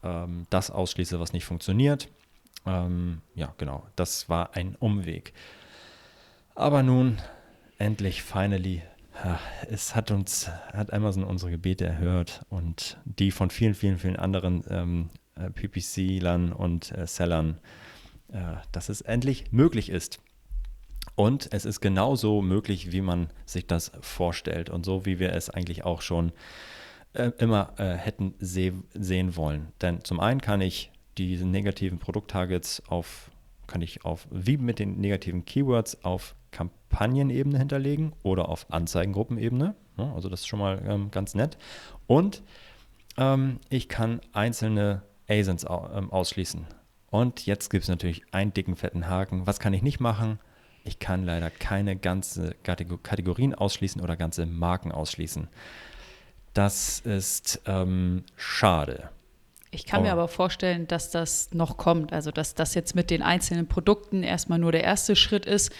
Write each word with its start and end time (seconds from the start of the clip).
ähm, 0.03 0.45
das 0.49 0.71
ausschließe, 0.71 1.19
was 1.19 1.33
nicht 1.33 1.45
funktioniert. 1.45 2.09
Ähm, 2.65 3.21
ja, 3.35 3.53
genau, 3.57 3.85
das 3.95 4.29
war 4.29 4.55
ein 4.55 4.75
Umweg. 4.75 5.33
Aber 6.55 6.83
nun, 6.83 7.17
endlich, 7.77 8.21
finally, 8.21 8.83
es 9.69 9.95
hat 9.95 10.11
uns, 10.11 10.49
hat 10.73 10.91
Amazon 10.91 11.23
unsere 11.23 11.51
Gebete 11.51 11.85
erhört 11.85 12.45
und 12.49 12.97
die 13.05 13.31
von 13.31 13.49
vielen, 13.49 13.75
vielen, 13.75 13.97
vielen 13.97 14.15
anderen 14.15 14.63
ähm, 14.69 15.09
äh, 15.35 15.49
PPC-Lern 15.49 16.51
und 16.51 16.91
äh, 16.91 17.07
Sellern, 17.07 17.59
äh, 18.31 18.55
dass 18.71 18.89
es 18.89 19.01
endlich 19.01 19.51
möglich 19.51 19.89
ist. 19.89 20.19
Und 21.15 21.53
es 21.53 21.65
ist 21.65 21.79
genauso 21.79 22.41
möglich, 22.41 22.91
wie 22.91 23.01
man 23.01 23.27
sich 23.45 23.67
das 23.67 23.91
vorstellt 24.01 24.69
und 24.69 24.85
so, 24.85 25.05
wie 25.05 25.19
wir 25.19 25.33
es 25.33 25.49
eigentlich 25.49 25.83
auch 25.83 26.01
schon 26.01 26.31
äh, 27.13 27.31
immer 27.37 27.73
äh, 27.77 27.93
hätten 27.93 28.33
seh 28.39 28.73
sehen 28.93 29.35
wollen. 29.35 29.67
Denn 29.81 30.03
zum 30.03 30.19
einen 30.19 30.41
kann 30.41 30.61
ich 30.61 30.91
diese 31.17 31.45
negativen 31.45 31.99
Produkttargets 31.99 32.81
auf 32.87 33.29
kann 33.67 33.81
ich 33.81 34.05
auf, 34.05 34.27
wie 34.29 34.57
mit 34.57 34.79
den 34.79 34.99
negativen 34.99 35.45
Keywords, 35.45 36.03
auf 36.03 36.35
Kampagnenebene 36.51 37.57
hinterlegen 37.57 38.13
oder 38.23 38.49
auf 38.49 38.71
Anzeigengruppenebene. 38.71 39.75
Ja, 39.97 40.13
also 40.13 40.29
das 40.29 40.41
ist 40.41 40.47
schon 40.47 40.59
mal 40.59 40.81
ähm, 40.85 41.11
ganz 41.11 41.33
nett. 41.33 41.57
Und 42.07 42.43
ähm, 43.17 43.59
ich 43.69 43.89
kann 43.89 44.21
einzelne 44.31 45.03
ASINs 45.29 45.63
ähm, 45.63 46.11
ausschließen. 46.11 46.65
Und 47.09 47.45
jetzt 47.45 47.69
gibt 47.69 47.83
es 47.83 47.89
natürlich 47.89 48.23
einen 48.31 48.53
dicken, 48.53 48.75
fetten 48.75 49.07
Haken. 49.07 49.47
Was 49.47 49.59
kann 49.59 49.73
ich 49.73 49.81
nicht 49.81 49.99
machen? 49.99 50.39
Ich 50.83 50.99
kann 50.99 51.23
leider 51.23 51.49
keine 51.49 51.95
ganze 51.95 52.55
Kategorien 52.63 53.55
ausschließen 53.55 54.01
oder 54.01 54.17
ganze 54.17 54.45
Marken 54.45 54.91
ausschließen. 54.91 55.47
Das 56.53 56.99
ist 56.99 57.61
ähm, 57.65 58.23
schade. 58.35 59.09
Ich 59.71 59.85
kann 59.85 60.01
oh. 60.01 60.03
mir 60.03 60.11
aber 60.11 60.27
vorstellen, 60.27 60.87
dass 60.87 61.09
das 61.09 61.53
noch 61.53 61.77
kommt. 61.77 62.13
Also, 62.13 62.31
dass 62.31 62.53
das 62.53 62.75
jetzt 62.75 62.95
mit 62.95 63.09
den 63.09 63.23
einzelnen 63.23 63.67
Produkten 63.67 64.23
erstmal 64.23 64.59
nur 64.59 64.71
der 64.71 64.83
erste 64.83 65.15
Schritt 65.15 65.45
ist 65.45 65.71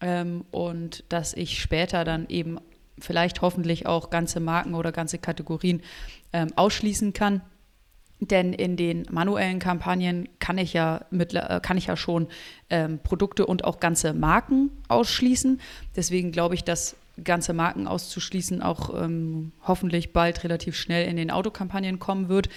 ähm, 0.00 0.44
und 0.50 1.04
dass 1.08 1.34
ich 1.34 1.60
später 1.60 2.04
dann 2.04 2.28
eben 2.28 2.60
vielleicht 2.98 3.40
hoffentlich 3.40 3.86
auch 3.86 4.10
ganze 4.10 4.38
Marken 4.38 4.74
oder 4.74 4.92
ganze 4.92 5.18
Kategorien 5.18 5.82
ähm, 6.32 6.48
ausschließen 6.54 7.12
kann. 7.14 7.40
Denn 8.30 8.52
in 8.52 8.76
den 8.76 9.04
manuellen 9.10 9.58
Kampagnen 9.58 10.28
kann 10.38 10.56
ich 10.56 10.72
ja, 10.72 11.00
mit, 11.10 11.34
äh, 11.34 11.58
kann 11.60 11.76
ich 11.76 11.86
ja 11.86 11.96
schon 11.96 12.28
ähm, 12.70 13.00
Produkte 13.02 13.46
und 13.46 13.64
auch 13.64 13.80
ganze 13.80 14.12
Marken 14.12 14.70
ausschließen. 14.86 15.60
Deswegen 15.96 16.30
glaube 16.30 16.54
ich, 16.54 16.62
dass 16.62 16.94
ganze 17.24 17.52
Marken 17.52 17.88
auszuschließen 17.88 18.62
auch 18.62 19.02
ähm, 19.02 19.50
hoffentlich 19.66 20.12
bald 20.12 20.44
relativ 20.44 20.76
schnell 20.76 21.08
in 21.08 21.16
den 21.16 21.32
Autokampagnen 21.32 21.98
kommen 21.98 22.28
wird. 22.28 22.48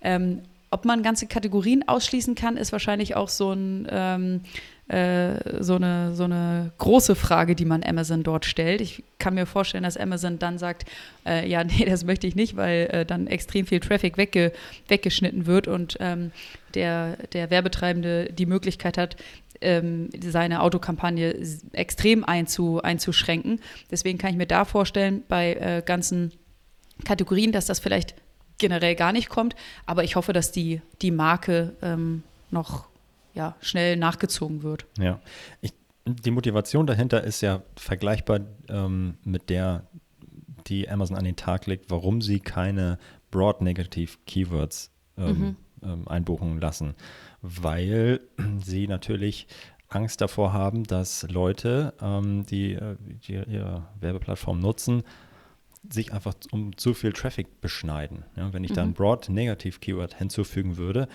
Ähm, 0.00 0.42
ob 0.70 0.86
man 0.86 1.02
ganze 1.02 1.26
Kategorien 1.26 1.86
ausschließen 1.86 2.34
kann, 2.34 2.56
ist 2.56 2.72
wahrscheinlich 2.72 3.14
auch 3.14 3.28
so, 3.28 3.52
ein, 3.52 3.86
ähm, 3.90 4.40
äh, 4.88 5.62
so, 5.62 5.76
eine, 5.76 6.14
so 6.14 6.24
eine 6.24 6.72
große 6.78 7.14
Frage, 7.14 7.54
die 7.54 7.64
man 7.64 7.82
Amazon 7.84 8.22
dort 8.22 8.44
stellt. 8.44 8.80
Ich 8.80 9.04
kann 9.18 9.34
mir 9.34 9.46
vorstellen, 9.46 9.84
dass 9.84 9.96
Amazon 9.96 10.38
dann 10.38 10.58
sagt, 10.58 10.84
äh, 11.24 11.48
ja, 11.48 11.64
nee, 11.64 11.84
das 11.84 12.04
möchte 12.04 12.26
ich 12.26 12.34
nicht, 12.34 12.56
weil 12.56 12.88
äh, 12.90 13.06
dann 13.06 13.26
extrem 13.26 13.66
viel 13.66 13.80
Traffic 13.80 14.16
wegge 14.16 14.52
weggeschnitten 14.88 15.46
wird 15.46 15.68
und 15.68 15.96
ähm, 16.00 16.32
der, 16.74 17.16
der 17.32 17.50
Werbetreibende 17.50 18.32
die 18.32 18.46
Möglichkeit 18.46 18.98
hat, 18.98 19.16
ähm, 19.60 20.10
seine 20.20 20.60
Autokampagne 20.60 21.36
extrem 21.72 22.24
einzu, 22.24 22.82
einzuschränken. 22.82 23.60
Deswegen 23.90 24.18
kann 24.18 24.30
ich 24.30 24.36
mir 24.36 24.46
da 24.46 24.64
vorstellen, 24.64 25.22
bei 25.28 25.54
äh, 25.54 25.82
ganzen 25.84 26.32
Kategorien, 27.04 27.52
dass 27.52 27.66
das 27.66 27.78
vielleicht 27.78 28.14
generell 28.58 28.94
gar 28.94 29.12
nicht 29.12 29.28
kommt. 29.28 29.54
Aber 29.86 30.04
ich 30.04 30.16
hoffe, 30.16 30.32
dass 30.32 30.52
die, 30.52 30.82
die 31.00 31.10
Marke 31.10 31.74
ähm, 31.82 32.22
noch 32.50 32.91
ja, 33.34 33.56
schnell 33.60 33.96
nachgezogen 33.96 34.62
wird. 34.62 34.86
Ja, 34.98 35.20
ich, 35.60 35.72
die 36.06 36.30
Motivation 36.30 36.86
dahinter 36.86 37.22
ist 37.22 37.40
ja 37.40 37.62
vergleichbar 37.76 38.40
ähm, 38.68 39.14
mit 39.24 39.50
der, 39.50 39.86
die 40.66 40.88
Amazon 40.88 41.16
an 41.16 41.24
den 41.24 41.36
Tag 41.36 41.66
legt, 41.66 41.90
warum 41.90 42.20
sie 42.20 42.40
keine 42.40 42.98
Broad 43.30 43.60
Negative 43.60 44.18
Keywords 44.26 44.90
ähm, 45.16 45.38
mhm. 45.38 45.56
ähm, 45.82 46.08
einbuchen 46.08 46.60
lassen. 46.60 46.94
Weil 47.40 48.20
sie 48.62 48.86
natürlich 48.86 49.46
Angst 49.88 50.20
davor 50.20 50.52
haben, 50.52 50.84
dass 50.84 51.26
Leute, 51.30 51.94
ähm, 52.00 52.46
die, 52.46 52.74
äh, 52.74 52.96
die 53.00 53.34
ihre 53.34 53.88
Werbeplattform 54.00 54.58
nutzen, 54.58 55.02
sich 55.90 56.12
einfach 56.12 56.34
um 56.52 56.76
zu 56.76 56.94
viel 56.94 57.12
Traffic 57.12 57.60
beschneiden. 57.60 58.24
Ja, 58.36 58.52
wenn 58.52 58.64
ich 58.64 58.70
mhm. 58.70 58.76
dann 58.76 58.94
Broad 58.94 59.28
Negative 59.28 59.78
Keyword 59.80 60.14
hinzufügen 60.14 60.76
würde, 60.76 61.08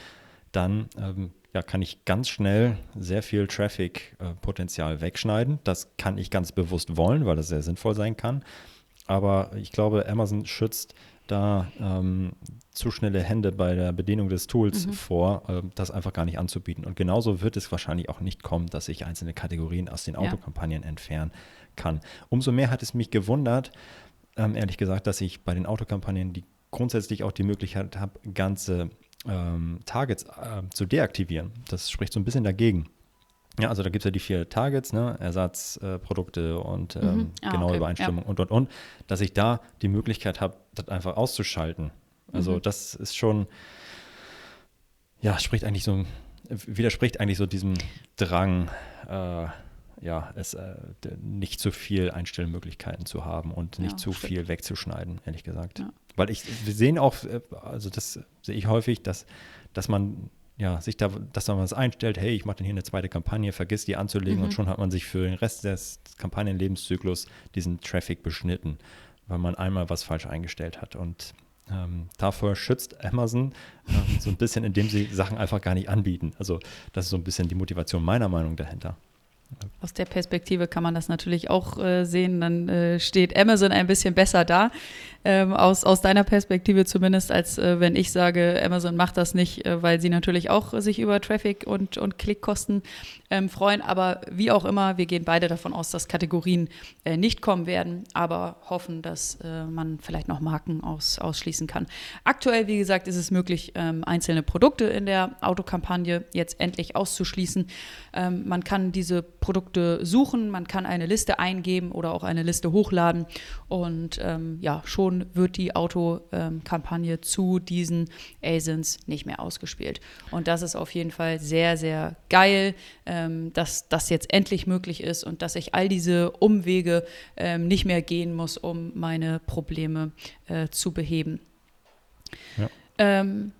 dann 0.51 0.87
ähm, 0.97 1.31
ja, 1.53 1.61
kann 1.61 1.81
ich 1.81 2.05
ganz 2.05 2.29
schnell 2.29 2.77
sehr 2.95 3.23
viel 3.23 3.47
Traffic-Potenzial 3.47 4.95
äh, 4.95 5.01
wegschneiden. 5.01 5.59
Das 5.63 5.95
kann 5.97 6.17
ich 6.17 6.29
ganz 6.29 6.51
bewusst 6.51 6.97
wollen, 6.97 7.25
weil 7.25 7.35
das 7.35 7.47
sehr 7.47 7.61
sinnvoll 7.61 7.95
sein 7.95 8.17
kann. 8.17 8.43
Aber 9.07 9.51
ich 9.55 9.71
glaube, 9.71 10.07
Amazon 10.07 10.45
schützt 10.45 10.93
da 11.27 11.71
ähm, 11.79 12.33
zu 12.71 12.91
schnelle 12.91 13.21
Hände 13.21 13.51
bei 13.51 13.75
der 13.75 13.91
Bedienung 13.91 14.29
des 14.29 14.47
Tools 14.47 14.87
mhm. 14.87 14.93
vor, 14.93 15.49
äh, 15.49 15.61
das 15.75 15.91
einfach 15.91 16.13
gar 16.13 16.25
nicht 16.25 16.39
anzubieten. 16.39 16.85
Und 16.85 16.95
genauso 16.95 17.41
wird 17.41 17.57
es 17.57 17.71
wahrscheinlich 17.71 18.09
auch 18.09 18.21
nicht 18.21 18.43
kommen, 18.43 18.67
dass 18.67 18.87
ich 18.87 19.05
einzelne 19.05 19.33
Kategorien 19.33 19.89
aus 19.89 20.03
den 20.03 20.15
ja. 20.15 20.21
Autokampagnen 20.21 20.83
entfernen 20.83 21.31
kann. 21.75 22.01
Umso 22.29 22.51
mehr 22.51 22.69
hat 22.69 22.81
es 22.83 22.93
mich 22.93 23.11
gewundert, 23.11 23.71
ähm, 24.35 24.55
ehrlich 24.55 24.77
gesagt, 24.77 25.07
dass 25.07 25.21
ich 25.21 25.43
bei 25.43 25.53
den 25.53 25.65
Autokampagnen 25.65 26.33
die 26.33 26.43
grundsätzlich 26.71 27.23
auch 27.23 27.31
die 27.31 27.43
Möglichkeit 27.43 27.97
habe, 27.97 28.19
ganze 28.33 28.89
ähm, 29.27 29.79
Targets 29.85 30.23
äh, 30.23 30.63
zu 30.73 30.85
deaktivieren. 30.85 31.51
Das 31.69 31.89
spricht 31.89 32.13
so 32.13 32.19
ein 32.19 32.23
bisschen 32.23 32.43
dagegen. 32.43 32.89
Ja, 33.59 33.69
also 33.69 33.81
da 33.81 33.89
gibt 33.89 34.01
es 34.01 34.05
ja 34.05 34.11
die 34.11 34.19
vier 34.19 34.49
Targets, 34.49 34.93
ne? 34.93 35.17
Ersatzprodukte 35.19 36.49
äh, 36.51 36.53
und 36.53 36.95
ähm, 36.95 37.03
mhm. 37.03 37.31
ah, 37.41 37.51
genaue 37.51 37.69
okay. 37.69 37.77
Übereinstimmung 37.77 38.23
ja. 38.23 38.29
und 38.29 38.39
und 38.39 38.51
und, 38.51 38.71
dass 39.07 39.21
ich 39.21 39.33
da 39.33 39.61
die 39.81 39.87
Möglichkeit 39.87 40.41
habe, 40.41 40.57
das 40.75 40.89
einfach 40.89 41.17
auszuschalten. 41.17 41.91
Also 42.31 42.53
mhm. 42.53 42.61
das 42.61 42.93
ist 42.93 43.15
schon, 43.15 43.47
ja, 45.21 45.39
spricht 45.39 45.63
eigentlich 45.63 45.83
so, 45.83 46.05
widerspricht 46.49 47.19
eigentlich 47.19 47.37
so 47.37 47.45
diesem 47.45 47.73
Drang, 48.15 48.69
äh, 49.07 49.47
ja, 50.01 50.31
es 50.35 50.53
äh, 50.53 50.75
nicht 51.21 51.59
zu 51.59 51.71
viel 51.71 52.11
Einstellmöglichkeiten 52.11 53.05
zu 53.05 53.25
haben 53.25 53.51
und 53.51 53.79
nicht 53.79 53.93
ja, 53.93 53.97
zu 53.97 54.13
stimmt. 54.13 54.29
viel 54.29 54.47
wegzuschneiden, 54.47 55.21
ehrlich 55.25 55.43
gesagt. 55.43 55.79
Ja. 55.79 55.91
Weil 56.15 56.29
ich, 56.29 56.43
wir 56.65 56.73
sehen 56.73 56.97
auch, 56.97 57.23
äh, 57.23 57.41
also 57.61 57.89
das 57.89 58.19
sehe 58.41 58.55
ich 58.55 58.67
häufig, 58.67 59.01
dass, 59.03 59.25
dass 59.73 59.87
man 59.87 60.29
ja, 60.57 60.81
sich 60.81 60.97
da, 60.97 61.09
dass 61.33 61.47
man 61.47 61.59
was 61.59 61.73
einstellt, 61.73 62.17
hey, 62.17 62.31
ich 62.31 62.45
mache 62.45 62.57
dann 62.57 62.65
hier 62.65 62.73
eine 62.73 62.83
zweite 62.83 63.09
Kampagne, 63.09 63.51
vergiss 63.51 63.85
die 63.85 63.95
anzulegen 63.95 64.39
mhm. 64.39 64.45
und 64.45 64.53
schon 64.53 64.67
hat 64.67 64.79
man 64.79 64.89
sich 64.89 65.05
für 65.05 65.23
den 65.23 65.35
Rest 65.35 65.63
des 65.63 65.99
Kampagnenlebenszyklus 66.17 67.27
diesen 67.53 67.79
Traffic 67.79 68.23
beschnitten, 68.23 68.77
weil 69.27 69.37
man 69.37 69.53
einmal 69.55 69.89
was 69.89 70.01
falsch 70.01 70.25
eingestellt 70.25 70.81
hat. 70.81 70.95
Und 70.95 71.35
ähm, 71.69 72.09
davor 72.17 72.55
schützt 72.55 73.03
Amazon 73.05 73.53
ähm, 73.87 74.19
so 74.19 74.31
ein 74.31 74.37
bisschen, 74.37 74.63
indem 74.63 74.89
sie 74.89 75.05
Sachen 75.05 75.37
einfach 75.37 75.61
gar 75.61 75.75
nicht 75.75 75.89
anbieten. 75.89 76.33
Also 76.39 76.59
das 76.91 77.05
ist 77.05 77.11
so 77.11 77.17
ein 77.17 77.23
bisschen 77.23 77.47
die 77.47 77.55
Motivation 77.55 78.03
meiner 78.03 78.29
Meinung 78.29 78.55
dahinter. 78.55 78.97
Aus 79.81 79.93
der 79.93 80.05
Perspektive 80.05 80.67
kann 80.67 80.83
man 80.83 80.95
das 80.95 81.07
natürlich 81.07 81.49
auch 81.49 81.77
äh, 81.77 82.03
sehen. 82.03 82.41
Dann 82.41 82.67
äh, 82.67 82.99
steht 82.99 83.37
Amazon 83.37 83.71
ein 83.71 83.87
bisschen 83.87 84.13
besser 84.13 84.43
da 84.43 84.71
ähm, 85.27 85.53
aus, 85.53 85.83
aus 85.83 85.99
deiner 85.99 86.23
Perspektive 86.23 86.85
zumindest, 86.85 87.31
als 87.33 87.57
äh, 87.57 87.81
wenn 87.81 87.97
ich 87.97 88.13
sage, 88.13 88.61
Amazon 88.63 88.95
macht 88.95 89.17
das 89.17 89.33
nicht, 89.33 89.65
äh, 89.65 89.83
weil 89.83 89.99
sie 89.99 90.09
natürlich 90.09 90.49
auch 90.49 90.79
sich 90.79 90.99
über 90.99 91.19
Traffic 91.19 91.65
und, 91.67 91.97
und 91.97 92.17
Klickkosten 92.17 92.81
ähm, 93.29 93.49
freuen. 93.49 93.81
Aber 93.81 94.21
wie 94.31 94.51
auch 94.51 94.63
immer, 94.63 94.97
wir 94.97 95.05
gehen 95.05 95.25
beide 95.25 95.49
davon 95.49 95.73
aus, 95.73 95.91
dass 95.91 96.07
Kategorien 96.07 96.69
äh, 97.03 97.17
nicht 97.17 97.41
kommen 97.41 97.65
werden, 97.65 98.05
aber 98.13 98.55
hoffen, 98.69 99.01
dass 99.01 99.37
äh, 99.43 99.65
man 99.65 99.99
vielleicht 99.99 100.29
noch 100.29 100.39
Marken 100.39 100.81
aus, 100.81 101.19
ausschließen 101.19 101.67
kann. 101.67 101.87
Aktuell, 102.23 102.67
wie 102.67 102.77
gesagt, 102.77 103.09
ist 103.09 103.17
es 103.17 103.29
möglich, 103.29 103.73
ähm, 103.75 104.05
einzelne 104.05 104.43
Produkte 104.43 104.85
in 104.85 105.05
der 105.05 105.35
Autokampagne 105.41 106.23
jetzt 106.33 106.59
endlich 106.61 106.95
auszuschließen. 106.95 107.67
Ähm, 108.13 108.47
man 108.47 108.63
kann 108.63 108.93
diese 108.93 109.23
Produkte 109.39 110.05
suchen, 110.05 110.49
man 110.49 110.67
kann 110.67 110.85
eine 110.85 111.05
Liste 111.05 111.39
eingeben 111.39 111.91
oder 111.91 112.13
auch 112.13 112.23
eine 112.23 112.43
Liste 112.43 112.71
hochladen 112.71 113.25
und 113.67 114.19
ähm, 114.21 114.57
ja, 114.61 114.81
schon 114.85 115.25
wird 115.33 115.57
die 115.57 115.75
Autokampagne 115.75 117.21
zu 117.21 117.59
diesen 117.59 118.09
ASINs 118.43 118.99
nicht 119.07 119.25
mehr 119.25 119.39
ausgespielt. 119.39 120.01
Und 120.31 120.47
das 120.47 120.61
ist 120.61 120.75
auf 120.75 120.91
jeden 120.91 121.11
Fall 121.11 121.39
sehr, 121.39 121.77
sehr 121.77 122.15
geil, 122.29 122.75
ähm, 123.05 123.53
dass 123.53 123.87
das 123.89 124.09
jetzt 124.09 124.33
endlich 124.33 124.67
möglich 124.67 125.03
ist 125.03 125.23
und 125.23 125.41
dass 125.41 125.55
ich 125.55 125.73
all 125.73 125.87
diese 125.87 126.31
Umwege 126.31 127.05
ähm, 127.35 127.67
nicht 127.67 127.85
mehr 127.85 128.01
gehen 128.01 128.33
muss, 128.33 128.57
um 128.57 128.91
meine 128.95 129.39
Probleme 129.45 130.11
äh, 130.47 130.67
zu 130.69 130.91
beheben. 130.91 131.39
Ja. 132.57 132.69
Ähm, 132.97 133.51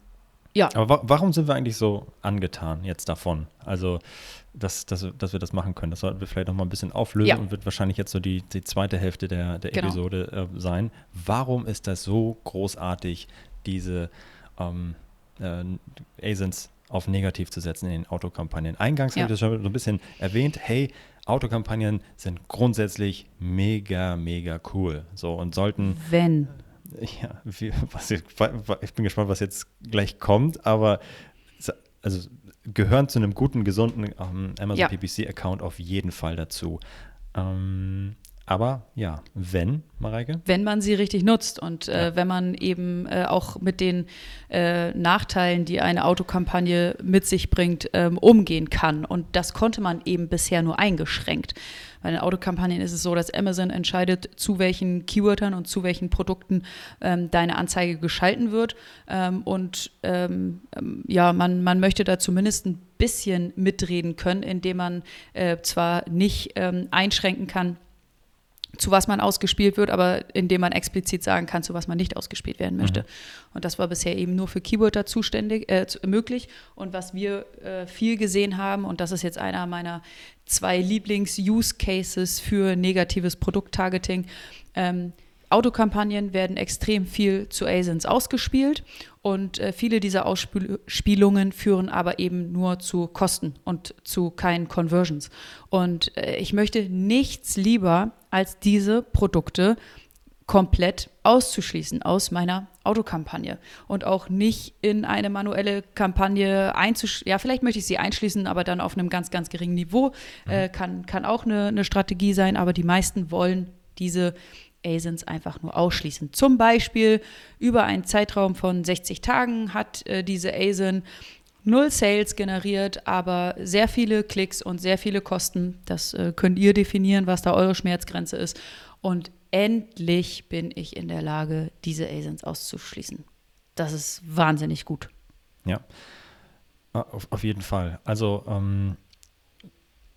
ja. 0.58 0.70
Aber 0.74 0.89
wa 0.89 1.02
warum 1.04 1.34
sind 1.34 1.48
wir 1.48 1.56
eigentlich 1.56 1.78
so 1.78 2.08
angetan 2.22 2.84
jetzt 2.84 3.08
davon? 3.10 3.48
Also, 3.63 4.00
dass, 4.54 4.86
dass, 4.86 5.08
dass 5.17 5.34
wir 5.34 5.39
das 5.39 5.54
machen 5.54 5.76
können. 5.76 5.91
Das 5.91 6.00
sollten 6.00 6.20
wir 6.20 6.28
vielleicht 6.28 6.48
noch 6.48 6.56
mal 6.56 6.63
ein 6.63 6.70
bisschen 6.70 6.91
auflösen 6.91 7.30
ja. 7.30 7.38
und 7.38 7.52
wird 7.52 7.65
wahrscheinlich 7.65 7.98
jetzt 7.98 8.12
so 8.12 8.20
die, 8.20 8.41
die 8.41 8.62
zweite 8.63 8.98
Hälfte 8.98 9.28
der, 9.28 9.60
der 9.60 9.72
genau. 9.72 9.88
Episode 9.88 10.50
äh, 10.56 10.60
sein. 10.60 10.91
Warum 11.13 11.65
ist 11.65 11.88
das 11.88 12.04
so 12.04 12.38
großartig, 12.43 13.28
diese 13.65 14.10
ähm, 14.60 14.96
äh, 15.39 15.63
ASINs 16.32 16.72
auf 16.89 17.08
negativ 17.08 17.52
zu 17.52 17.60
setzen 17.60 17.86
in 17.86 18.04
den 18.04 18.08
Autokampagnen? 18.10 18.78
Eingangs 18.78 19.15
ja. 19.15 19.24
habe 19.24 19.34
ich 19.34 19.39
das 19.39 19.48
schon 19.48 19.62
so 19.62 19.70
ein 19.70 19.74
bisschen 19.74 20.02
erwähnt. 20.17 20.58
Hey, 20.60 20.91
Autokampagnen 21.26 22.02
sind 22.15 22.48
grundsätzlich 22.48 23.28
mega, 23.39 24.15
mega 24.15 24.60
cool. 24.74 25.06
So 25.13 25.36
und 25.36 25.54
sollten. 25.54 25.98
Wenn 26.10 26.48
ja, 27.21 27.41
wie, 27.43 27.71
was, 27.91 28.12
ich, 28.12 28.23
bin 28.93 29.04
gespannt, 29.04 29.30
was 29.30 29.39
jetzt 29.39 29.67
gleich 29.82 30.19
kommt, 30.19 30.65
aber 30.65 31.00
also 32.02 32.30
gehören 32.63 33.10
zu 33.10 33.19
einem 33.19 33.34
guten, 33.34 33.63
gesunden 33.63 34.06
ähm, 34.19 34.56
Amazon 34.60 34.78
ja. 34.78 34.88
PPC-Account 34.88 35.62
auf 35.62 35.80
jeden 35.80 36.12
Fall 36.12 36.36
dazu. 36.36 36.80
Ähm, 37.34 38.15
Aber 38.50 38.88
ja, 38.96 39.22
wenn, 39.34 39.84
Mareike? 40.00 40.40
Wenn 40.46 40.64
man 40.64 40.80
sie 40.80 40.94
richtig 40.94 41.22
nutzt 41.24 41.60
und 41.60 41.90
äh, 41.90 42.06
Ja. 42.08 42.16
wenn 42.16 42.28
man 42.28 42.54
eben 42.54 43.06
äh, 43.06 43.26
auch 43.28 43.60
mit 43.60 43.82
den 43.82 44.06
äh, 44.50 44.92
Nachteilen, 44.92 45.66
die 45.66 45.82
eine 45.82 46.06
Autokampagne 46.06 46.96
mit 47.04 47.26
sich 47.26 47.50
bringt, 47.50 47.90
ähm, 47.92 48.18
umgehen 48.18 48.70
kann. 48.70 49.04
Und 49.04 49.26
das 49.34 49.54
konnte 49.54 49.82
man 49.82 50.02
eben 50.06 50.30
bisher 50.30 50.62
nur 50.62 50.80
eingeschränkt. 50.80 51.56
Bei 52.02 52.10
den 52.12 52.20
Autokampagnen 52.22 52.80
ist 52.80 52.94
es 52.94 53.04
so, 53.04 53.16
dass 53.16 53.34
Amazon 53.34 53.70
entscheidet, 53.70 54.30
zu 54.38 54.60
welchen 54.60 55.06
Keywordern 55.06 55.54
und 55.54 55.68
zu 55.68 55.84
welchen 55.84 56.10
Produkten 56.10 56.64
ähm, 57.02 57.30
deine 57.30 57.58
Anzeige 57.58 57.98
geschalten 57.98 58.54
wird. 58.54 58.78
Ähm, 59.10 59.42
und 59.44 59.92
ähm, 60.04 60.62
ähm, 60.78 61.04
ja, 61.06 61.34
man, 61.34 61.64
man 61.64 61.82
möchte 61.82 62.06
da 62.06 62.18
zumindest 62.18 62.66
ein 62.66 62.80
bisschen 62.98 63.52
mitreden 63.58 64.16
können, 64.16 64.42
indem 64.42 64.78
man 64.78 65.04
äh, 65.34 65.58
zwar 65.64 66.10
nicht 66.10 66.54
ähm, 66.56 66.88
einschränken 66.92 67.48
kann, 67.48 67.76
zu 68.77 68.91
was 68.91 69.08
man 69.08 69.19
ausgespielt 69.19 69.77
wird, 69.77 69.89
aber 69.89 70.36
indem 70.36 70.62
man 70.62 70.71
explizit 70.71 71.23
sagen 71.23 71.45
kann, 71.47 71.63
zu 71.63 71.73
was 71.73 71.88
man 71.88 71.97
nicht 71.97 72.17
ausgespielt 72.17 72.60
werden 72.60 72.77
möchte. 72.77 73.06
Und 73.53 73.65
das 73.65 73.80
war 73.80 73.88
bisher 73.88 74.17
eben 74.17 74.36
nur 74.36 74.47
für 74.47 74.62
Keywörter 74.62 75.06
zuständig, 75.06 75.71
äh, 75.71 75.86
möglich. 76.06 76.49
Und 76.75 76.93
was 76.93 77.13
wir 77.13 77.45
äh, 77.63 77.88
viel 77.88 78.17
gesehen 78.17 78.58
haben, 78.58 78.86
und 78.86 78.99
das 78.99 79.12
ist 79.12 79.23
jetzt 79.23 79.38
einer 79.38 79.65
meiner 79.67 80.01
zwei 80.45 80.80
Lieblings-Use-Cases 80.80 82.39
für 82.39 82.75
negatives 82.75 83.36
Produkttargeting, 83.36 84.25
ähm, 84.75 85.13
Autokampagnen 85.50 86.34
werden 86.34 86.58
extrem 86.58 87.06
viel 87.06 87.48
zu 87.50 87.66
ASINs 87.66 88.06
ausgespielt 88.06 88.84
und 89.22 89.60
äh, 89.60 89.72
viele 89.72 90.00
dieser 90.00 90.26
Ausspielungen 90.26 91.52
führen 91.52 91.90
aber 91.90 92.20
eben 92.20 92.52
nur 92.52 92.80
zu 92.80 93.08
Kosten 93.08 93.56
und 93.64 93.96
zu 94.04 94.30
keinen 94.30 94.68
Conversions. 94.68 95.30
Und 95.70 96.16
äh, 96.18 96.38
ich 96.38 96.54
möchte 96.54 96.90
nichts 96.90 97.56
lieber 97.56 98.12
als 98.30 98.60
diese 98.60 99.02
Produkte 99.02 99.78
komplett 100.48 101.10
auszuschließen 101.24 102.02
aus 102.02 102.32
meiner 102.32 102.68
Autokampagne 102.86 103.58
und 103.88 104.06
auch 104.06 104.30
nicht 104.30 104.76
in 104.82 105.04
eine 105.04 105.30
manuelle 105.30 105.82
Kampagne 105.82 106.74
einzuschließen. 106.74 107.30
Ja, 107.30 107.38
vielleicht 107.38 107.64
möchte 107.64 107.80
ich 107.80 107.86
sie 107.86 107.98
einschließen, 107.98 108.48
aber 108.48 108.64
dann 108.64 108.80
auf 108.80 108.98
einem 108.98 109.10
ganz, 109.10 109.30
ganz 109.30 109.50
geringen 109.50 109.76
Niveau. 109.76 110.14
Äh, 110.48 110.70
kann, 110.70 111.06
kann 111.06 111.26
auch 111.26 111.46
eine, 111.46 111.68
eine 111.68 111.84
Strategie 111.84 112.34
sein, 112.34 112.56
aber 112.56 112.72
die 112.72 112.84
meisten 112.86 113.30
wollen 113.30 113.72
diese 114.00 114.36
ASINs 114.88 115.23
einfach 115.26 115.62
nur 115.62 115.76
ausschließen. 115.76 116.34
Zum 116.34 116.58
Beispiel 116.58 117.21
über 117.60 117.84
einen 117.84 118.06
Zeitraum 118.06 118.56
von 118.56 118.84
60 118.84 119.21
Tagen 119.21 119.73
hat 119.73 120.06
äh, 120.08 120.23
diese 120.23 120.54
ASIN 120.54 121.04
null 121.63 121.91
Sales 121.91 122.36
generiert, 122.36 123.06
aber 123.08 123.56
sehr 123.60 123.88
viele 123.88 124.23
Klicks 124.23 124.62
und 124.62 124.80
sehr 124.80 124.97
viele 124.97 125.21
Kosten. 125.21 125.80
Das 125.86 126.13
äh, 126.13 126.34
könnt 126.36 126.58
ihr 126.58 126.73
definieren, 126.73 127.28
was 127.28 127.41
da 127.41 127.54
eure 127.54 127.76
Schmerzgrenze 127.76 128.38
ist. 128.38 128.60
Und 129.02 129.32
endlich 129.52 130.50
bin 130.50 130.71
ich 130.73 130.95
in 130.95 131.08
der 131.08 131.21
Lage, 131.21 131.71
diese 131.84 132.08
ASINs 132.10 132.43
auszuschließen. 132.43 133.26
Das 133.76 133.93
ist 133.93 134.21
wahnsinnig 134.26 134.86
gut. 134.86 135.10
Ja, 135.65 135.82
Ah, 136.97 137.06
auf, 137.12 137.28
auf 137.30 137.43
jeden 137.43 137.62
Fall. 137.62 138.00
Also 138.06 138.43
ähm, 138.47 138.97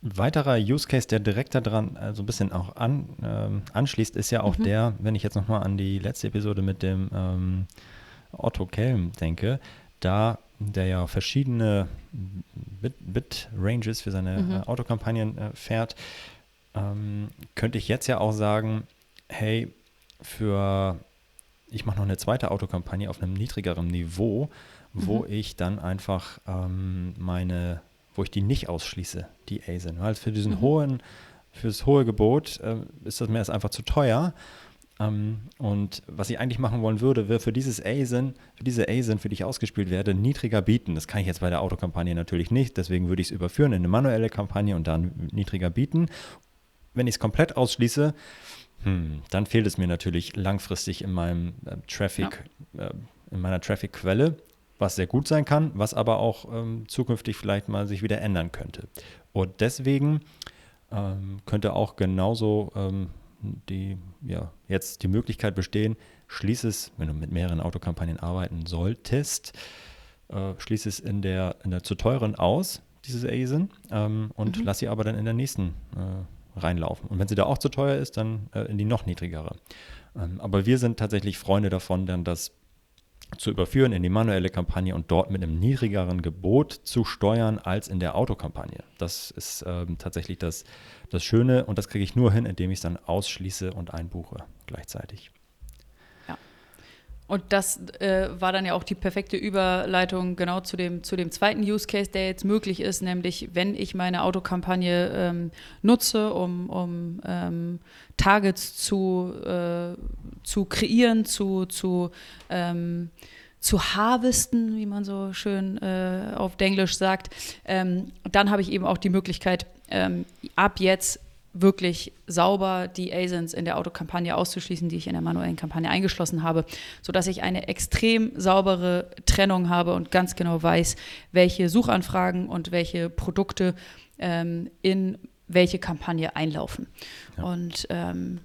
weiterer 0.02 0.56
Use 0.58 0.88
Case, 0.88 1.06
der 1.06 1.20
direkt 1.20 1.54
daran 1.54 1.96
äh, 1.96 2.14
so 2.14 2.22
ein 2.22 2.26
bisschen 2.26 2.52
auch 2.52 2.76
an, 2.76 3.08
ähm, 3.22 3.62
anschließt, 3.72 4.16
ist 4.16 4.30
ja 4.30 4.42
auch 4.42 4.56
Mhm. 4.58 4.62
der, 4.62 4.92
wenn 4.98 5.14
ich 5.14 5.22
jetzt 5.22 5.34
nochmal 5.34 5.62
an 5.62 5.76
die 5.76 5.98
letzte 5.98 6.28
Episode 6.28 6.62
mit 6.62 6.82
dem 6.82 7.10
ähm, 7.14 7.66
Otto 8.32 8.66
Kelm 8.66 9.12
denke, 9.20 9.60
da 10.00 10.38
der 10.58 10.86
ja 10.86 11.06
verschiedene 11.06 11.88
Bit- 12.12 12.94
Bit-Ranges 13.00 14.02
für 14.02 14.10
seine 14.10 14.42
Mhm. 14.42 14.50
äh, 14.52 14.60
Autokampagnen 14.60 15.38
äh, 15.38 15.50
fährt, 15.54 15.96
ähm, 16.74 17.28
könnte 17.54 17.78
ich 17.78 17.88
jetzt 17.88 18.06
ja 18.06 18.18
auch 18.18 18.32
sagen, 18.32 18.84
hey, 19.28 19.68
für 20.22 20.98
ich 21.68 21.86
mache 21.86 21.96
noch 21.96 22.04
eine 22.04 22.16
zweite 22.16 22.50
Autokampagne 22.50 23.08
auf 23.08 23.22
einem 23.22 23.32
niedrigeren 23.32 23.86
Niveau, 23.86 24.50
wo 24.92 25.20
Mhm. 25.20 25.32
ich 25.32 25.56
dann 25.56 25.78
einfach 25.78 26.40
ähm, 26.46 27.14
meine, 27.16 27.80
wo 28.20 28.22
ich 28.22 28.30
die 28.30 28.42
nicht 28.42 28.68
ausschließe, 28.68 29.26
die 29.48 29.62
ASIN. 29.66 29.98
Weil 29.98 30.14
für 30.14 30.30
diesen 30.30 30.52
Mhm. 30.52 30.60
hohen, 30.60 31.02
für 31.52 31.68
das 31.68 31.86
hohe 31.86 32.04
Gebot 32.04 32.60
äh, 32.60 32.76
ist 33.04 33.18
das 33.22 33.30
mir 33.30 33.38
erst 33.38 33.48
einfach 33.48 33.70
zu 33.70 33.80
teuer. 33.80 34.34
Ähm, 34.98 35.38
und 35.56 36.02
was 36.06 36.28
ich 36.28 36.38
eigentlich 36.38 36.58
machen 36.58 36.82
wollen 36.82 37.00
würde, 37.00 37.30
wäre 37.30 37.40
für 37.40 37.54
dieses 37.54 37.82
ASIN, 37.82 38.34
für 38.56 38.64
diese 38.64 38.90
ASIN, 38.90 39.18
für 39.18 39.30
die 39.30 39.32
ich 39.32 39.44
ausgespielt 39.44 39.88
werde, 39.88 40.12
niedriger 40.12 40.60
bieten. 40.60 40.94
Das 40.94 41.08
kann 41.08 41.22
ich 41.22 41.26
jetzt 41.28 41.40
bei 41.40 41.48
der 41.48 41.62
Autokampagne 41.62 42.14
natürlich 42.14 42.50
nicht, 42.50 42.76
deswegen 42.76 43.08
würde 43.08 43.22
ich 43.22 43.28
es 43.28 43.30
überführen 43.30 43.72
in 43.72 43.78
eine 43.78 43.88
manuelle 43.88 44.28
Kampagne 44.28 44.76
und 44.76 44.86
dann 44.86 45.30
niedriger 45.32 45.70
bieten. 45.70 46.10
Wenn 46.92 47.06
ich 47.06 47.14
es 47.14 47.20
komplett 47.20 47.56
ausschließe, 47.56 48.12
hm, 48.82 49.22
dann 49.30 49.46
fehlt 49.46 49.66
es 49.66 49.78
mir 49.78 49.86
natürlich 49.86 50.36
langfristig 50.36 51.02
in 51.02 51.12
meinem 51.12 51.54
äh, 51.64 51.78
Traffic, 51.88 52.44
äh, 52.76 52.90
in 53.30 53.40
meiner 53.40 53.62
Traffic-Quelle, 53.62 54.36
was 54.80 54.96
sehr 54.96 55.06
gut 55.06 55.28
sein 55.28 55.44
kann, 55.44 55.72
was 55.74 55.94
aber 55.94 56.18
auch 56.18 56.46
ähm, 56.52 56.88
zukünftig 56.88 57.36
vielleicht 57.36 57.68
mal 57.68 57.86
sich 57.86 58.02
wieder 58.02 58.20
ändern 58.20 58.52
könnte. 58.52 58.88
Und 59.32 59.60
deswegen 59.60 60.20
ähm, 60.90 61.38
könnte 61.46 61.74
auch 61.74 61.96
genauso 61.96 62.72
ähm, 62.74 63.10
die, 63.68 63.96
ja, 64.22 64.50
jetzt 64.68 65.02
die 65.02 65.08
Möglichkeit 65.08 65.54
bestehen, 65.54 65.96
schließ 66.26 66.64
es, 66.64 66.92
wenn 66.96 67.08
du 67.08 67.14
mit 67.14 67.30
mehreren 67.30 67.60
Autokampagnen 67.60 68.18
arbeiten 68.18 68.66
solltest, 68.66 69.52
äh, 70.28 70.54
schließ 70.58 70.86
es 70.86 71.00
in 71.00 71.22
der, 71.22 71.56
in 71.64 71.70
der 71.70 71.82
zu 71.82 71.94
teuren 71.94 72.34
aus, 72.34 72.82
diese 73.04 73.28
ASIN, 73.30 73.70
ähm, 73.90 74.30
und 74.34 74.58
Mhm. 74.58 74.64
lass 74.64 74.78
sie 74.80 74.88
aber 74.88 75.04
dann 75.04 75.14
in 75.14 75.24
der 75.24 75.34
nächsten 75.34 75.74
äh, 75.96 76.58
reinlaufen. 76.60 77.08
Und 77.08 77.18
wenn 77.18 77.28
sie 77.28 77.34
da 77.34 77.44
auch 77.44 77.58
zu 77.58 77.68
teuer 77.68 77.96
ist, 77.96 78.16
dann 78.16 78.48
äh, 78.54 78.62
in 78.62 78.78
die 78.78 78.84
noch 78.84 79.06
niedrigere. 79.06 79.56
Ähm, 80.16 80.40
aber 80.40 80.66
wir 80.66 80.78
sind 80.78 80.98
tatsächlich 80.98 81.38
Freunde 81.38 81.70
davon, 81.70 82.06
dann 82.06 82.24
das 82.24 82.52
zu 83.36 83.50
überführen 83.50 83.92
in 83.92 84.02
die 84.02 84.08
manuelle 84.08 84.50
Kampagne 84.50 84.94
und 84.94 85.10
dort 85.10 85.30
mit 85.30 85.42
einem 85.42 85.58
niedrigeren 85.58 86.22
Gebot 86.22 86.72
zu 86.72 87.04
steuern 87.04 87.58
als 87.58 87.88
in 87.88 88.00
der 88.00 88.14
Autokampagne. 88.16 88.82
Das 88.98 89.30
ist 89.30 89.64
ähm, 89.66 89.98
tatsächlich 89.98 90.38
das, 90.38 90.64
das 91.10 91.24
Schöne 91.24 91.64
und 91.64 91.78
das 91.78 91.88
kriege 91.88 92.04
ich 92.04 92.16
nur 92.16 92.32
hin, 92.32 92.46
indem 92.46 92.70
ich 92.70 92.78
es 92.78 92.82
dann 92.82 92.96
ausschließe 92.96 93.72
und 93.72 93.94
einbuche 93.94 94.44
gleichzeitig. 94.66 95.30
Und 97.30 97.44
das 97.50 97.78
äh, 98.00 98.28
war 98.40 98.50
dann 98.50 98.66
ja 98.66 98.74
auch 98.74 98.82
die 98.82 98.96
perfekte 98.96 99.36
Überleitung 99.36 100.34
genau 100.34 100.58
zu 100.62 100.76
dem, 100.76 101.04
zu 101.04 101.14
dem 101.14 101.30
zweiten 101.30 101.62
Use 101.62 101.86
Case, 101.86 102.10
der 102.10 102.26
jetzt 102.26 102.44
möglich 102.44 102.80
ist, 102.80 103.02
nämlich 103.02 103.50
wenn 103.52 103.76
ich 103.76 103.94
meine 103.94 104.24
Autokampagne 104.24 105.12
ähm, 105.14 105.52
nutze, 105.80 106.34
um, 106.34 106.68
um 106.68 107.20
ähm, 107.24 107.78
Targets 108.16 108.74
zu, 108.78 109.32
äh, 109.46 109.94
zu 110.42 110.64
kreieren, 110.64 111.24
zu, 111.24 111.66
zu, 111.66 112.10
ähm, 112.48 113.10
zu 113.60 113.80
harvesten, 113.80 114.76
wie 114.76 114.86
man 114.86 115.04
so 115.04 115.32
schön 115.32 115.80
äh, 115.82 116.32
auf 116.34 116.54
Englisch 116.58 116.98
sagt, 116.98 117.32
ähm, 117.64 118.10
dann 118.32 118.50
habe 118.50 118.60
ich 118.60 118.72
eben 118.72 118.84
auch 118.84 118.98
die 118.98 119.08
Möglichkeit, 119.08 119.66
ähm, 119.88 120.24
ab 120.56 120.80
jetzt 120.80 121.20
wirklich 121.52 122.12
sauber 122.26 122.88
die 122.88 123.12
ASINs 123.12 123.54
in 123.54 123.64
der 123.64 123.76
Autokampagne 123.76 124.36
auszuschließen, 124.36 124.88
die 124.88 124.96
ich 124.96 125.06
in 125.06 125.14
der 125.14 125.22
manuellen 125.22 125.56
Kampagne 125.56 125.90
eingeschlossen 125.90 126.42
habe, 126.42 126.64
sodass 127.02 127.26
ich 127.26 127.42
eine 127.42 127.68
extrem 127.68 128.32
saubere 128.36 129.10
Trennung 129.26 129.68
habe 129.68 129.94
und 129.94 130.10
ganz 130.10 130.36
genau 130.36 130.62
weiß, 130.62 130.96
welche 131.32 131.68
Suchanfragen 131.68 132.48
und 132.48 132.70
welche 132.70 133.10
Produkte 133.10 133.74
ähm, 134.18 134.70
in 134.82 135.18
welche 135.48 135.78
Kampagne 135.78 136.36
einlaufen. 136.36 136.86
Ja. 137.36 137.44
Und 137.44 137.86
ähm, 137.90 138.40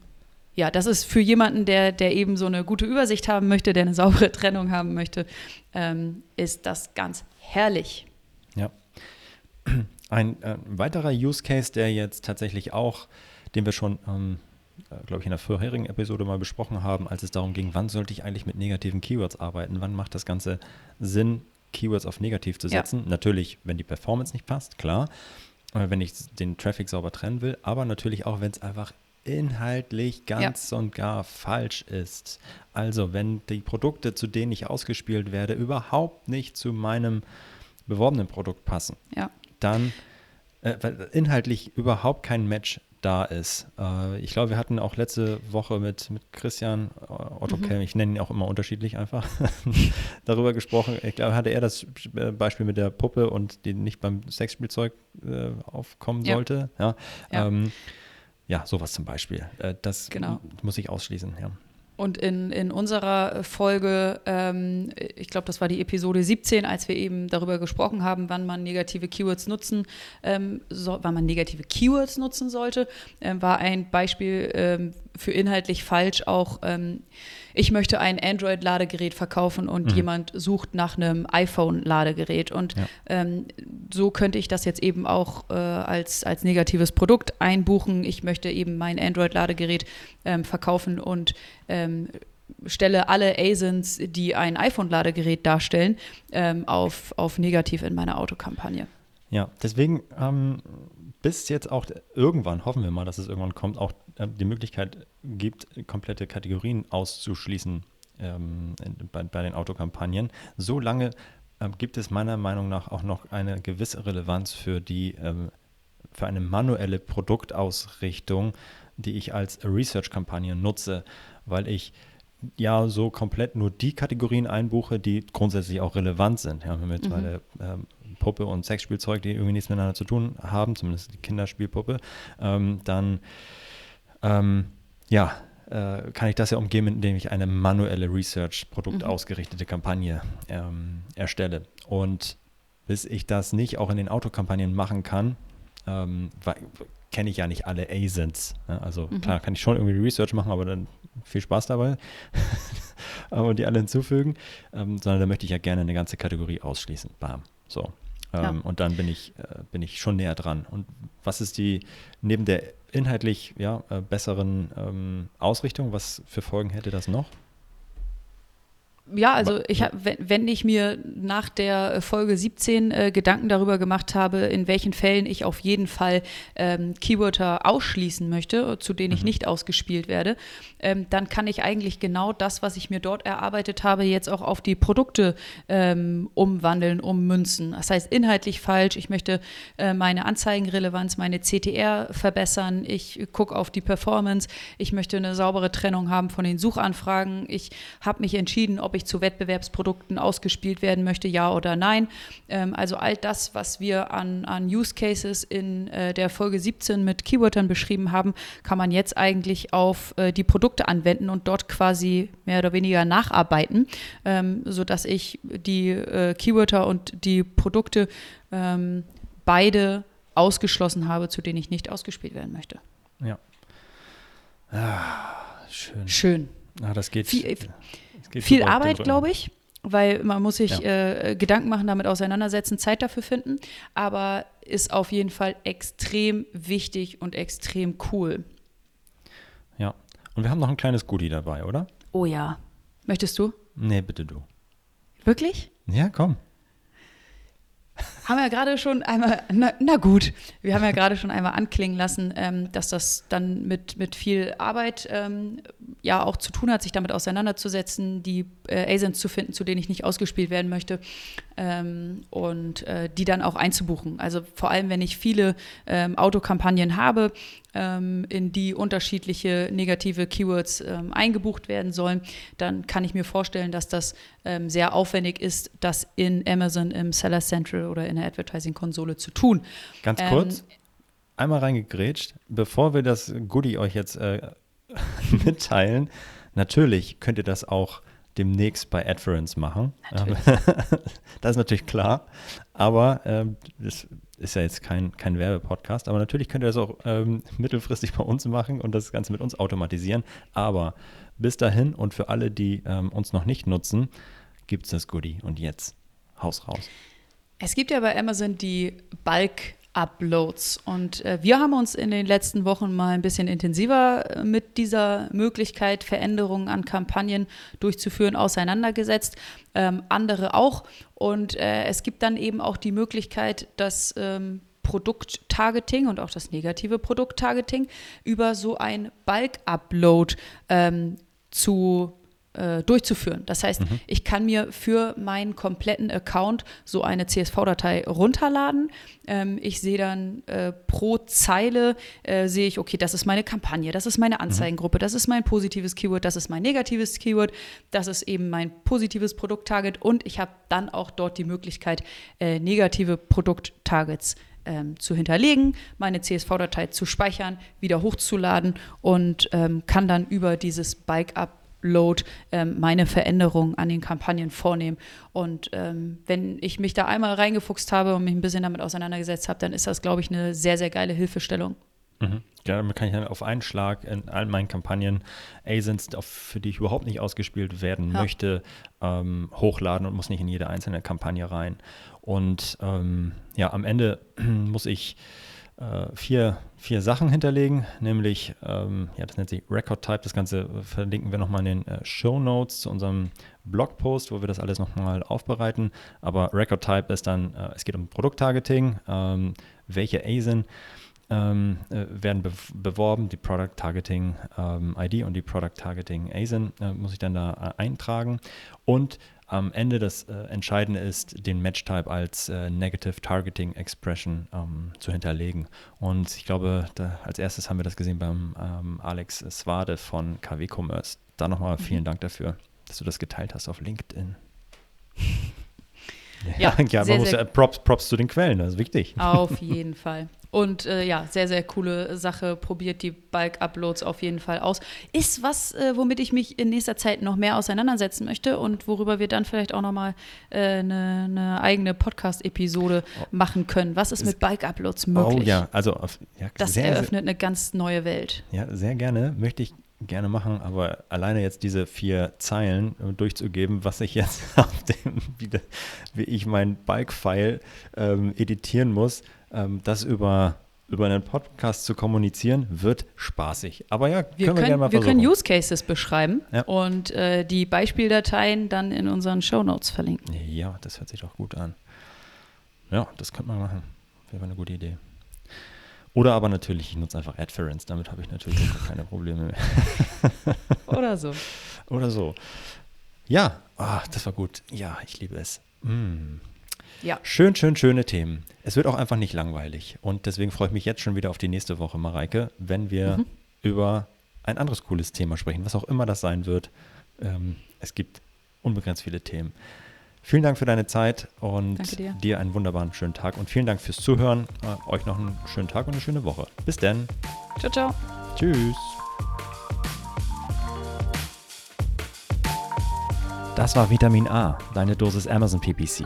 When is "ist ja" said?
294.38-294.62